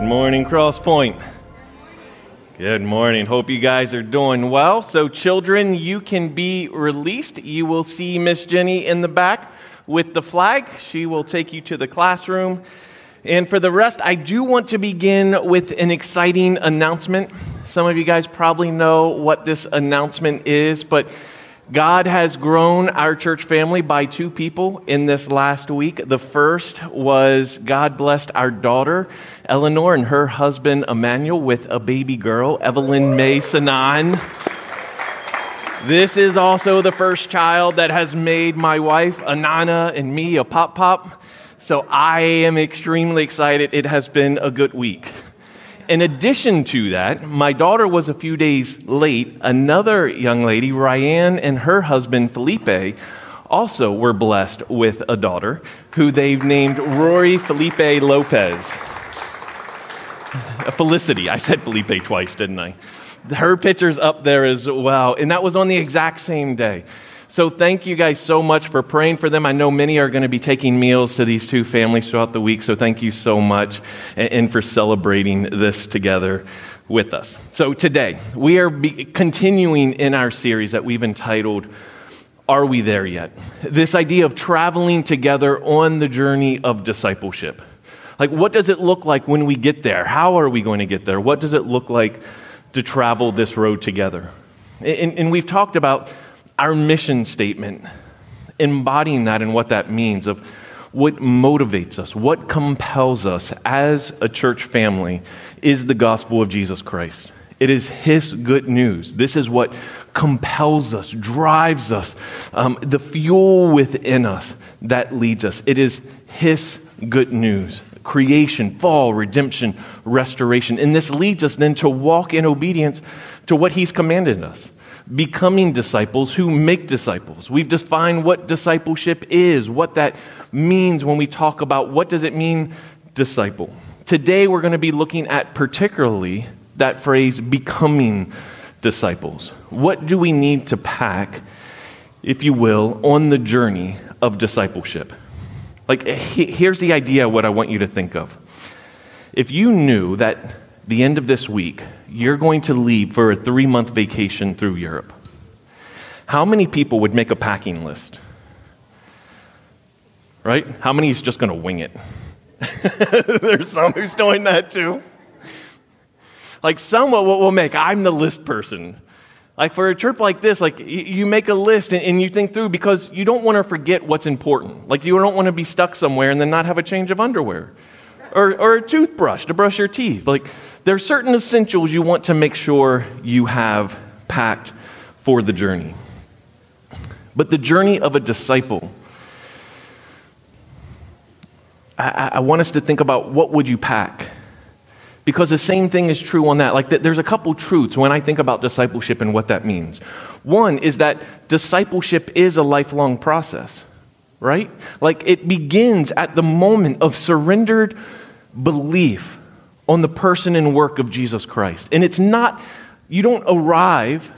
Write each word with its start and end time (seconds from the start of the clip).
Good 0.00 0.08
morning, 0.08 0.46
Crosspoint. 0.46 1.22
Good 2.56 2.80
morning. 2.80 3.26
Hope 3.26 3.50
you 3.50 3.58
guys 3.58 3.94
are 3.94 4.02
doing 4.02 4.48
well. 4.48 4.82
So, 4.82 5.08
children, 5.08 5.74
you 5.74 6.00
can 6.00 6.30
be 6.30 6.68
released. 6.68 7.44
You 7.44 7.66
will 7.66 7.84
see 7.84 8.18
Miss 8.18 8.46
Jenny 8.46 8.86
in 8.86 9.02
the 9.02 9.08
back 9.08 9.52
with 9.86 10.14
the 10.14 10.22
flag. 10.22 10.66
She 10.78 11.04
will 11.04 11.22
take 11.22 11.52
you 11.52 11.60
to 11.60 11.76
the 11.76 11.86
classroom. 11.86 12.62
And 13.24 13.46
for 13.46 13.60
the 13.60 13.70
rest, 13.70 14.00
I 14.02 14.14
do 14.14 14.42
want 14.42 14.68
to 14.68 14.78
begin 14.78 15.36
with 15.44 15.70
an 15.78 15.90
exciting 15.90 16.56
announcement. 16.56 17.30
Some 17.66 17.86
of 17.86 17.98
you 17.98 18.04
guys 18.04 18.26
probably 18.26 18.70
know 18.70 19.08
what 19.08 19.44
this 19.44 19.66
announcement 19.70 20.46
is, 20.46 20.82
but 20.82 21.08
God 21.72 22.08
has 22.08 22.36
grown 22.36 22.88
our 22.88 23.14
church 23.14 23.44
family 23.44 23.80
by 23.80 24.04
two 24.04 24.28
people 24.28 24.82
in 24.88 25.06
this 25.06 25.28
last 25.28 25.70
week. 25.70 26.04
The 26.04 26.18
first 26.18 26.84
was 26.88 27.58
God 27.58 27.96
blessed 27.96 28.32
our 28.34 28.50
daughter, 28.50 29.06
Eleanor, 29.44 29.94
and 29.94 30.06
her 30.06 30.26
husband, 30.26 30.86
Emmanuel, 30.88 31.40
with 31.40 31.70
a 31.70 31.78
baby 31.78 32.16
girl, 32.16 32.58
Evelyn 32.60 33.14
May 33.14 33.38
Sanan. 33.38 34.20
This 35.86 36.16
is 36.16 36.36
also 36.36 36.82
the 36.82 36.90
first 36.90 37.30
child 37.30 37.76
that 37.76 37.90
has 37.90 38.16
made 38.16 38.56
my 38.56 38.80
wife, 38.80 39.18
Anana, 39.18 39.92
and 39.94 40.12
me 40.12 40.38
a 40.38 40.44
pop 40.44 40.74
pop. 40.74 41.22
So 41.58 41.86
I 41.88 42.20
am 42.20 42.58
extremely 42.58 43.22
excited. 43.22 43.74
It 43.74 43.86
has 43.86 44.08
been 44.08 44.38
a 44.38 44.50
good 44.50 44.74
week 44.74 45.06
in 45.90 46.02
addition 46.02 46.62
to 46.62 46.90
that, 46.90 47.26
my 47.26 47.52
daughter 47.52 47.86
was 47.86 48.08
a 48.08 48.14
few 48.14 48.36
days 48.36 48.86
late. 48.86 49.36
Another 49.40 50.06
young 50.06 50.44
lady, 50.44 50.70
Ryan, 50.70 51.36
and 51.40 51.58
her 51.58 51.82
husband, 51.82 52.30
Felipe, 52.30 52.96
also 53.46 53.92
were 53.92 54.12
blessed 54.12 54.62
with 54.70 55.02
a 55.08 55.16
daughter 55.16 55.60
who 55.96 56.12
they've 56.12 56.44
named 56.44 56.78
Rory 56.78 57.38
Felipe 57.38 58.00
Lopez. 58.00 58.70
Felicity. 60.76 61.28
I 61.28 61.38
said 61.38 61.60
Felipe 61.60 62.04
twice, 62.04 62.36
didn't 62.36 62.60
I? 62.60 62.76
Her 63.32 63.56
picture's 63.56 63.98
up 63.98 64.24
there 64.24 64.44
as 64.44 64.68
well. 64.68 65.14
And 65.14 65.30
that 65.30 65.42
was 65.42 65.56
on 65.56 65.68
the 65.68 65.76
exact 65.76 66.20
same 66.20 66.56
day. 66.56 66.84
So 67.28 67.48
thank 67.48 67.86
you 67.86 67.94
guys 67.94 68.18
so 68.18 68.42
much 68.42 68.68
for 68.68 68.82
praying 68.82 69.18
for 69.18 69.30
them. 69.30 69.46
I 69.46 69.52
know 69.52 69.70
many 69.70 69.98
are 69.98 70.08
going 70.08 70.22
to 70.22 70.28
be 70.28 70.40
taking 70.40 70.80
meals 70.80 71.14
to 71.16 71.24
these 71.24 71.46
two 71.46 71.62
families 71.62 72.10
throughout 72.10 72.32
the 72.32 72.40
week. 72.40 72.62
So 72.62 72.74
thank 72.74 73.02
you 73.02 73.12
so 73.12 73.40
much 73.40 73.80
and, 74.16 74.32
and 74.32 74.52
for 74.52 74.60
celebrating 74.60 75.44
this 75.44 75.86
together 75.86 76.44
with 76.88 77.14
us. 77.14 77.38
So 77.52 77.72
today, 77.72 78.18
we 78.34 78.58
are 78.58 78.68
be- 78.68 79.04
continuing 79.04 79.92
in 79.92 80.12
our 80.12 80.32
series 80.32 80.72
that 80.72 80.84
we've 80.84 81.04
entitled, 81.04 81.68
Are 82.48 82.66
We 82.66 82.80
There 82.80 83.06
Yet? 83.06 83.30
This 83.62 83.94
idea 83.94 84.26
of 84.26 84.34
traveling 84.34 85.04
together 85.04 85.62
on 85.62 86.00
the 86.00 86.08
journey 86.08 86.58
of 86.58 86.82
discipleship. 86.82 87.62
Like, 88.18 88.30
what 88.30 88.52
does 88.52 88.68
it 88.68 88.80
look 88.80 89.04
like 89.04 89.28
when 89.28 89.46
we 89.46 89.54
get 89.54 89.84
there? 89.84 90.04
How 90.04 90.40
are 90.40 90.48
we 90.48 90.62
going 90.62 90.80
to 90.80 90.86
get 90.86 91.04
there? 91.04 91.20
What 91.20 91.40
does 91.40 91.54
it 91.54 91.62
look 91.62 91.90
like 91.90 92.20
to 92.72 92.82
travel 92.82 93.32
this 93.32 93.56
road 93.56 93.82
together? 93.82 94.30
And, 94.80 95.18
and 95.18 95.30
we've 95.30 95.46
talked 95.46 95.76
about 95.76 96.12
our 96.58 96.74
mission 96.74 97.24
statement, 97.24 97.84
embodying 98.58 99.24
that 99.24 99.42
and 99.42 99.54
what 99.54 99.70
that 99.70 99.90
means 99.90 100.26
of 100.26 100.38
what 100.92 101.16
motivates 101.16 101.98
us, 101.98 102.16
what 102.16 102.48
compels 102.48 103.26
us 103.26 103.52
as 103.64 104.12
a 104.20 104.28
church 104.28 104.64
family 104.64 105.22
is 105.62 105.86
the 105.86 105.94
gospel 105.94 106.42
of 106.42 106.48
Jesus 106.48 106.82
Christ. 106.82 107.30
It 107.60 107.70
is 107.70 107.88
His 107.88 108.32
good 108.32 108.68
news. 108.68 109.14
This 109.14 109.36
is 109.36 109.48
what 109.48 109.72
compels 110.14 110.94
us, 110.94 111.10
drives 111.10 111.92
us, 111.92 112.14
um, 112.52 112.78
the 112.80 112.98
fuel 112.98 113.70
within 113.72 114.26
us 114.26 114.54
that 114.82 115.14
leads 115.14 115.44
us. 115.44 115.62
It 115.66 115.78
is 115.78 116.00
His 116.26 116.78
good 117.08 117.32
news 117.32 117.82
creation, 118.02 118.78
fall, 118.78 119.14
redemption, 119.14 119.74
restoration. 120.04 120.78
And 120.78 120.94
this 120.94 121.10
leads 121.10 121.44
us 121.44 121.56
then 121.56 121.74
to 121.76 121.88
walk 121.88 122.34
in 122.34 122.46
obedience 122.46 123.02
to 123.46 123.56
what 123.56 123.72
He's 123.72 123.92
commanded 123.92 124.42
us 124.42 124.70
becoming 125.14 125.72
disciples 125.72 126.32
who 126.32 126.50
make 126.50 126.86
disciples. 126.86 127.50
We've 127.50 127.68
defined 127.68 128.24
what 128.24 128.46
discipleship 128.46 129.24
is, 129.30 129.68
what 129.68 129.96
that 129.96 130.14
means 130.52 131.04
when 131.04 131.16
we 131.16 131.26
talk 131.26 131.60
about 131.60 131.90
what 131.90 132.08
does 132.08 132.22
it 132.22 132.34
mean 132.34 132.74
disciple. 133.14 133.74
Today 134.06 134.46
we're 134.46 134.60
going 134.60 134.72
to 134.72 134.78
be 134.78 134.92
looking 134.92 135.26
at 135.28 135.54
particularly 135.54 136.46
that 136.76 137.00
phrase 137.00 137.40
becoming 137.40 138.32
disciples. 138.82 139.50
What 139.68 140.06
do 140.06 140.18
we 140.18 140.32
need 140.32 140.68
to 140.68 140.76
pack, 140.76 141.42
if 142.22 142.42
you 142.42 142.52
will, 142.52 143.04
on 143.04 143.30
the 143.30 143.38
journey 143.38 143.96
of 144.22 144.38
discipleship? 144.38 145.12
Like 145.90 146.06
here's 146.06 146.78
the 146.78 146.92
idea 146.92 147.28
what 147.28 147.44
I 147.44 147.48
want 147.48 147.68
you 147.68 147.80
to 147.80 147.86
think 147.88 148.14
of. 148.14 148.38
If 149.32 149.50
you 149.50 149.72
knew 149.72 150.14
that 150.18 150.38
the 150.86 151.02
end 151.02 151.18
of 151.18 151.26
this 151.26 151.48
week, 151.48 151.82
you're 152.08 152.36
going 152.36 152.60
to 152.60 152.74
leave 152.74 153.12
for 153.12 153.32
a 153.32 153.34
three 153.34 153.66
month 153.66 153.90
vacation 153.90 154.54
through 154.54 154.76
Europe. 154.76 155.12
How 156.26 156.44
many 156.44 156.68
people 156.68 157.00
would 157.00 157.12
make 157.12 157.32
a 157.32 157.34
packing 157.34 157.84
list? 157.84 158.20
Right? 160.44 160.64
How 160.78 160.92
many 160.92 161.10
is 161.10 161.22
just 161.22 161.40
going 161.40 161.50
to 161.50 161.56
wing 161.56 161.80
it? 161.80 161.90
There's 163.42 163.72
some 163.72 163.92
who's 163.92 164.14
doing 164.14 164.44
that 164.44 164.70
too. 164.70 165.02
Like 166.62 166.78
some 166.78 167.10
will, 167.10 167.24
What 167.24 167.40
will 167.40 167.50
make, 167.50 167.74
I'm 167.74 168.04
the 168.04 168.12
list 168.12 168.44
person. 168.44 169.00
Like 169.60 169.74
for 169.74 169.90
a 169.90 169.94
trip 169.94 170.20
like 170.20 170.40
this, 170.40 170.58
like 170.58 170.78
you 170.78 171.26
make 171.26 171.50
a 171.50 171.54
list 171.54 171.92
and 171.92 172.22
you 172.22 172.30
think 172.30 172.54
through 172.54 172.70
because 172.70 173.12
you 173.12 173.26
don't 173.26 173.44
want 173.44 173.56
to 173.56 173.62
forget 173.62 174.02
what's 174.02 174.24
important. 174.24 174.88
Like 174.88 175.04
you 175.04 175.18
don't 175.18 175.34
want 175.34 175.46
to 175.46 175.52
be 175.52 175.64
stuck 175.64 175.94
somewhere 175.94 176.30
and 176.30 176.40
then 176.40 176.48
not 176.48 176.64
have 176.64 176.78
a 176.78 176.82
change 176.82 177.10
of 177.10 177.20
underwear 177.20 177.70
or, 178.32 178.58
or 178.58 178.76
a 178.76 178.80
toothbrush 178.80 179.44
to 179.44 179.52
brush 179.52 179.78
your 179.78 179.86
teeth. 179.86 180.26
Like 180.26 180.46
there 180.84 180.94
are 180.94 180.98
certain 180.98 181.34
essentials 181.34 181.92
you 181.92 182.00
want 182.00 182.24
to 182.24 182.32
make 182.32 182.54
sure 182.54 183.04
you 183.22 183.44
have 183.44 183.98
packed 184.28 184.72
for 185.18 185.42
the 185.42 185.52
journey. 185.52 185.92
But 187.36 187.50
the 187.50 187.58
journey 187.58 188.00
of 188.00 188.16
a 188.16 188.20
disciple, 188.20 188.90
I, 191.98 192.30
I 192.32 192.38
want 192.40 192.62
us 192.62 192.70
to 192.70 192.80
think 192.80 193.00
about 193.00 193.30
what 193.30 193.50
would 193.50 193.68
you 193.68 193.76
pack? 193.76 194.26
Because 195.24 195.50
the 195.50 195.58
same 195.58 195.90
thing 195.90 196.06
is 196.06 196.20
true 196.20 196.48
on 196.48 196.58
that. 196.58 196.74
Like, 196.74 196.88
there's 196.88 197.18
a 197.18 197.22
couple 197.22 197.54
truths 197.54 197.96
when 197.96 198.10
I 198.10 198.20
think 198.20 198.38
about 198.38 198.62
discipleship 198.62 199.20
and 199.20 199.34
what 199.34 199.48
that 199.48 199.64
means. 199.64 199.98
One 200.42 200.78
is 200.78 200.96
that 200.98 201.48
discipleship 201.48 202.30
is 202.34 202.56
a 202.56 202.62
lifelong 202.62 203.18
process, 203.18 203.84
right? 204.40 204.70
Like, 205.00 205.22
it 205.26 205.46
begins 205.46 206.10
at 206.12 206.34
the 206.36 206.42
moment 206.42 207.02
of 207.02 207.14
surrendered 207.16 207.98
belief 208.60 209.38
on 209.88 210.02
the 210.02 210.08
person 210.08 210.56
and 210.56 210.74
work 210.74 210.98
of 210.98 211.10
Jesus 211.10 211.44
Christ. 211.44 211.88
And 211.92 212.02
it's 212.02 212.18
not, 212.18 212.60
you 213.08 213.22
don't 213.22 213.44
arrive 213.46 214.32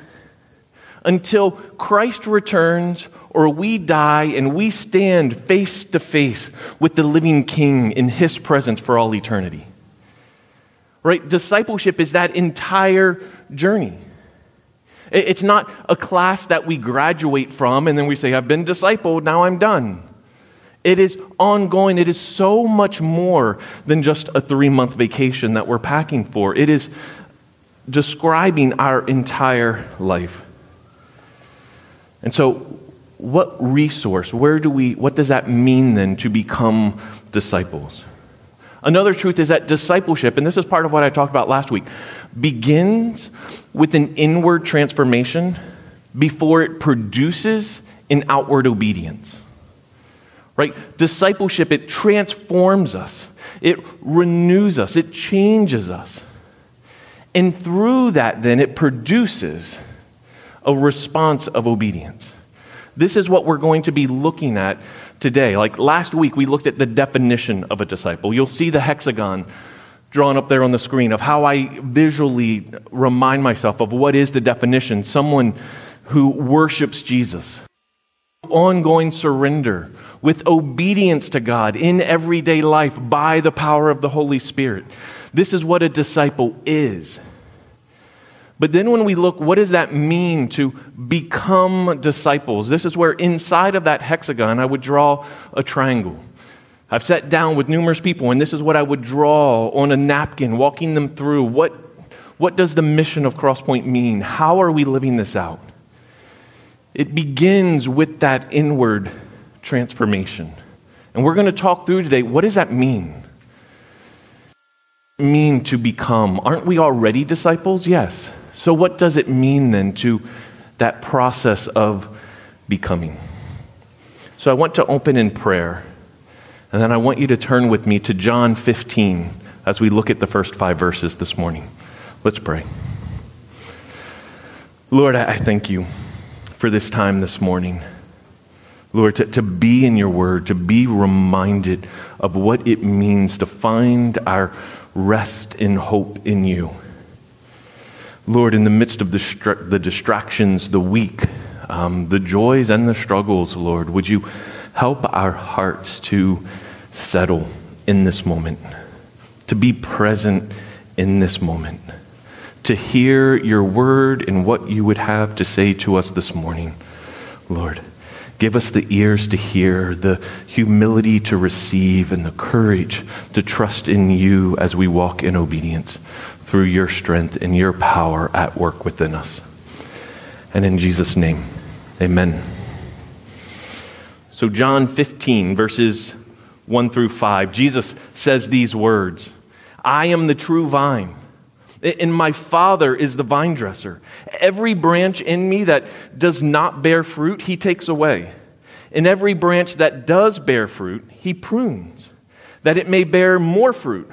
until 1.05 1.53
Christ 1.53 2.27
returns 2.27 3.07
or 3.31 3.49
we 3.49 3.79
die 3.79 4.25
and 4.25 4.55
we 4.55 4.71
stand 4.71 5.37
face 5.37 5.85
to 5.85 6.01
face 6.01 6.51
with 6.81 6.95
the 6.95 7.03
living 7.03 7.45
King 7.45 7.93
in 7.93 8.09
his 8.09 8.39
presence 8.39 8.81
for 8.81 8.99
all 8.99 9.15
eternity. 9.15 9.67
Right? 11.03 11.27
Discipleship 11.27 12.01
is 12.01 12.13
that 12.13 12.37
entire 12.37 13.21
journey. 13.55 13.99
It's 15.11 15.43
not 15.43 15.71
a 15.89 15.97
class 15.97 16.47
that 16.47 16.67
we 16.67 16.79
graduate 16.79 17.53
from 17.53 17.87
and 17.87 17.99
then 17.99 18.07
we 18.07 18.17
say, 18.17 18.33
I've 18.33 18.49
been 18.49 18.65
discipled, 18.65 19.25
now 19.25 19.45
I'm 19.45 19.59
done. 19.59 20.03
It 20.85 20.99
is 20.99 21.19
ongoing. 21.39 21.99
It 21.99 22.09
is 22.09 22.21
so 22.21 22.67
much 22.67 23.01
more 23.01 23.59
than 23.87 24.03
just 24.03 24.29
a 24.35 24.41
three 24.41 24.69
month 24.69 24.95
vacation 24.95 25.55
that 25.55 25.67
we're 25.67 25.79
packing 25.79 26.25
for. 26.25 26.57
It 26.57 26.69
is 26.69 26.91
describing 27.89 28.75
our 28.75 29.07
entire 29.07 29.89
life. 29.99 30.45
And 32.23 32.35
so, 32.35 32.55
what 33.19 33.63
resource, 33.63 34.35
where 34.35 34.59
do 34.59 34.71
we, 34.71 34.95
what 34.95 35.15
does 35.15 35.29
that 35.29 35.49
mean 35.49 35.95
then 35.95 36.17
to 36.17 36.29
become 36.29 37.01
disciples? 37.31 38.05
Another 38.83 39.15
truth 39.15 39.39
is 39.39 39.49
that 39.49 39.67
discipleship, 39.67 40.37
and 40.37 40.47
this 40.47 40.57
is 40.57 40.65
part 40.65 40.87
of 40.87 40.93
what 40.93 41.03
I 41.03 41.11
talked 41.11 41.31
about 41.31 41.49
last 41.49 41.71
week, 41.71 41.85
begins 42.39 43.31
with 43.73 43.95
an 43.95 44.17
inward 44.17 44.65
transformation 44.65 45.57
before 46.19 46.63
it 46.63 46.81
produces 46.81 47.81
an 48.11 48.25
outward 48.29 48.67
obedience 48.67 49.41
right? 50.57 50.75
Discipleship, 50.99 51.73
it 51.73 51.89
transforms 51.89 52.95
us, 52.95 53.27
it 53.61 53.79
renews 54.01 54.79
us, 54.79 54.97
it 54.97 55.13
changes 55.13 55.91
us. 55.91 56.23
And 57.35 57.57
through 57.57 58.13
that, 58.13 58.43
then, 58.43 58.61
it 58.61 58.77
produces 58.77 59.79
a 60.65 60.75
response 60.75 61.49
of 61.49 61.67
obedience. 61.67 62.33
This 62.95 63.17
is 63.17 63.29
what 63.29 63.47
we're 63.47 63.57
going 63.57 63.83
to 63.83 63.93
be 63.93 64.07
looking 64.07 64.59
at 64.59 64.79
today. 65.23 65.57
Like 65.57 65.79
last 65.79 66.15
week, 66.15 66.37
we 66.37 66.45
looked 66.45 66.67
at 66.67 66.77
the 66.77 66.85
definition 66.85 67.65
of 67.65 67.81
a 67.81 67.87
disciple. 67.87 68.35
You'll 68.35 68.47
see 68.47 68.69
the 68.69 68.81
hexagon 68.81 69.47
drawn 70.11 70.37
up 70.37 70.49
there 70.49 70.63
on 70.63 70.73
the 70.73 70.79
screen 70.79 71.13
of 71.13 71.21
how 71.23 71.45
I 71.45 71.81
visually 71.81 72.69
remind 72.91 73.43
myself 73.43 73.81
of 73.81 73.93
what 73.93 74.15
is 74.15 74.33
the 74.33 74.43
definition 74.43 75.05
someone 75.05 75.55
who 76.07 76.29
worships 76.29 77.01
Jesus, 77.01 77.63
ongoing 78.51 79.11
surrender 79.11 79.91
with 80.21 80.47
obedience 80.47 81.31
to 81.31 81.41
God 81.41 81.77
in 81.77 82.03
everyday 82.03 82.61
life 82.61 82.99
by 83.01 83.41
the 83.41 83.53
power 83.53 83.89
of 83.89 84.03
the 84.03 84.11
Holy 84.11 84.39
Spirit. 84.39 84.85
This 85.33 85.55
is 85.55 85.65
what 85.65 85.83
a 85.83 85.89
disciple 85.89 86.55
is. 86.67 87.19
But 88.63 88.71
then 88.71 88.93
when 88.93 89.05
we 89.05 89.17
look, 89.17 89.41
what 89.41 89.57
does 89.57 89.71
that 89.71 89.93
mean 89.93 90.49
to 90.51 90.71
become 90.71 92.01
disciples? 92.01 92.69
This 92.69 92.85
is 92.85 92.97
where 92.97 93.11
inside 93.11 93.75
of 93.75 93.83
that 93.83 94.03
hexagon, 94.03 94.61
I 94.61 94.65
would 94.65 94.81
draw 94.81 95.27
a 95.53 95.65
triangle. 95.65 96.17
I've 96.89 97.03
sat 97.03 97.29
down 97.29 97.57
with 97.57 97.69
numerous 97.69 97.99
people, 97.99 98.31
and 98.31 98.41
this 98.41 98.53
is 98.53 98.63
what 98.63 98.77
I 98.77 98.83
would 98.83 99.03
draw 99.03 99.71
on 99.71 99.91
a 99.91 99.97
napkin, 99.97 100.59
walking 100.59 100.95
them 100.95 101.09
through. 101.09 101.43
What, 101.43 101.73
what 102.39 102.55
does 102.55 102.77
the 102.77 102.83
mission 102.83 103.27
of 103.27 103.35
Crosspoint 103.35 103.85
mean? 103.85 104.21
How 104.21 104.63
are 104.63 104.71
we 104.71 104.85
living 104.85 105.17
this 105.17 105.35
out? 105.35 105.59
It 106.95 107.17
begins 107.17 107.89
with 107.89 108.21
that 108.21 108.47
inward 108.53 109.11
transformation. 109.63 110.53
And 111.15 111.25
we're 111.25 111.35
going 111.35 111.47
to 111.47 111.53
talk 111.53 111.85
through 111.85 112.05
today 112.05 112.23
what 112.23 112.43
does 112.43 112.55
that 112.55 112.71
mean? 112.71 113.25
Mean 115.19 115.65
to 115.65 115.77
become. 115.77 116.39
Aren't 116.45 116.65
we 116.65 116.79
already 116.79 117.25
disciples? 117.25 117.89
Yes. 117.89 118.31
So, 118.55 118.75
what 118.75 118.99
does 118.99 119.17
it 119.17 119.29
mean 119.29 119.71
then 119.71 119.93
to 119.95 120.21
that 120.79 121.03
process 121.03 121.69
of 121.69 122.09
becoming? 122.69 123.19
So, 124.39 124.51
I 124.51 124.55
want 124.55 124.75
to 124.77 124.87
open 124.87 125.17
in 125.17 125.31
prayer, 125.31 125.85
and 126.71 126.83
then 126.83 126.93
I 126.93 126.97
want 126.97 127.19
you 127.19 127.27
to 127.29 127.37
turn 127.37 127.69
with 127.69 127.87
me 127.87 127.99
to 128.01 128.15
John 128.15 128.55
15 128.55 129.31
as 129.65 129.81
we 129.81 129.91
look 129.91 130.11
at 130.11 130.21
the 130.21 130.27
first 130.27 130.55
five 130.55 130.79
verses 130.79 131.17
this 131.17 131.39
morning. 131.39 131.69
Let's 132.25 132.39
pray. 132.39 132.65
Lord, 134.91 135.17
I 135.17 135.39
thank 135.39 135.71
you 135.71 135.87
for 136.59 136.69
this 136.69 136.91
time 136.91 137.21
this 137.21 137.41
morning. 137.41 137.81
Lord, 138.93 139.17
to, 139.17 139.27
to 139.27 139.43
be 139.43 139.87
in 139.87 139.97
your 139.97 140.11
word, 140.11 140.47
to 140.49 140.55
be 140.55 140.87
reminded 140.87 141.89
of 142.21 142.37
what 142.37 142.69
it 142.69 142.83
means 142.83 143.39
to 143.39 143.47
find 143.47 144.19
our 144.27 144.53
rest 144.95 145.55
and 145.55 145.79
hope 145.79 146.27
in 146.27 146.45
you. 146.45 146.71
Lord, 148.27 148.55
in 148.55 148.63
the 148.65 148.71
midst 148.71 149.01
of 149.01 149.11
the, 149.11 149.57
the 149.69 149.79
distractions, 149.79 150.71
the 150.71 150.81
weak, 150.81 151.25
um, 151.69 152.09
the 152.09 152.21
joys 152.21 152.71
and 152.71 152.89
the 152.89 152.95
struggles, 152.95 153.57
Lord, 153.57 153.91
would 153.91 154.09
you 154.09 154.21
help 154.75 155.13
our 155.13 155.33
hearts 155.33 155.99
to 156.01 156.45
settle 156.93 157.49
in 157.87 158.05
this 158.05 158.25
moment, 158.25 158.61
to 159.49 159.57
be 159.57 159.73
present 159.73 160.53
in 160.97 161.19
this 161.19 161.43
moment, 161.43 161.81
to 162.63 162.77
hear 162.77 163.35
your 163.35 163.65
word 163.65 164.29
and 164.29 164.47
what 164.47 164.71
you 164.71 164.85
would 164.85 164.99
have 164.99 165.35
to 165.37 165.45
say 165.45 165.75
to 165.75 165.97
us 165.97 166.13
this 166.13 166.33
morning, 166.33 166.75
Lord. 167.49 167.81
Give 168.39 168.57
us 168.57 168.71
the 168.71 168.87
ears 168.91 169.29
to 169.29 169.37
hear, 169.37 169.95
the 169.95 170.21
humility 170.47 171.21
to 171.21 171.37
receive, 171.37 172.11
and 172.11 172.27
the 172.27 172.33
courage 172.33 173.05
to 173.35 173.43
trust 173.43 173.87
in 173.87 174.11
you 174.11 174.57
as 174.59 174.75
we 174.75 174.89
walk 174.89 175.23
in 175.23 175.37
obedience 175.37 175.99
through 176.53 176.65
your 176.65 176.87
strength 176.87 177.39
and 177.41 177.57
your 177.57 177.73
power 177.73 178.31
at 178.37 178.55
work 178.59 178.85
within 178.85 179.15
us. 179.15 179.41
And 180.53 180.67
in 180.67 180.77
Jesus' 180.77 181.17
name, 181.17 181.47
amen. 181.99 182.43
So, 184.31 184.51
John 184.51 184.87
15, 184.87 185.57
verses 185.57 186.11
1 186.67 186.91
through 186.91 187.09
5, 187.09 187.53
Jesus 187.53 187.95
says 188.13 188.51
these 188.51 188.77
words 188.77 189.33
I 189.83 190.09
am 190.09 190.27
the 190.27 190.35
true 190.35 190.69
vine, 190.69 191.15
and 191.83 192.13
my 192.13 192.33
Father 192.33 192.95
is 192.95 193.17
the 193.17 193.23
vine 193.23 193.55
dresser. 193.55 194.03
Every 194.39 194.75
branch 194.75 195.23
in 195.23 195.49
me 195.49 195.65
that 195.65 195.87
does 196.19 196.43
not 196.43 196.83
bear 196.83 197.03
fruit, 197.03 197.41
he 197.41 197.57
takes 197.57 197.89
away. 197.89 198.31
And 198.93 199.07
every 199.07 199.33
branch 199.33 199.77
that 199.77 200.07
does 200.07 200.39
bear 200.39 200.69
fruit, 200.69 201.09
he 201.13 201.33
prunes, 201.33 202.11
that 202.63 202.77
it 202.77 202.91
may 202.91 203.05
bear 203.05 203.39
more 203.39 203.73
fruit. 203.73 204.13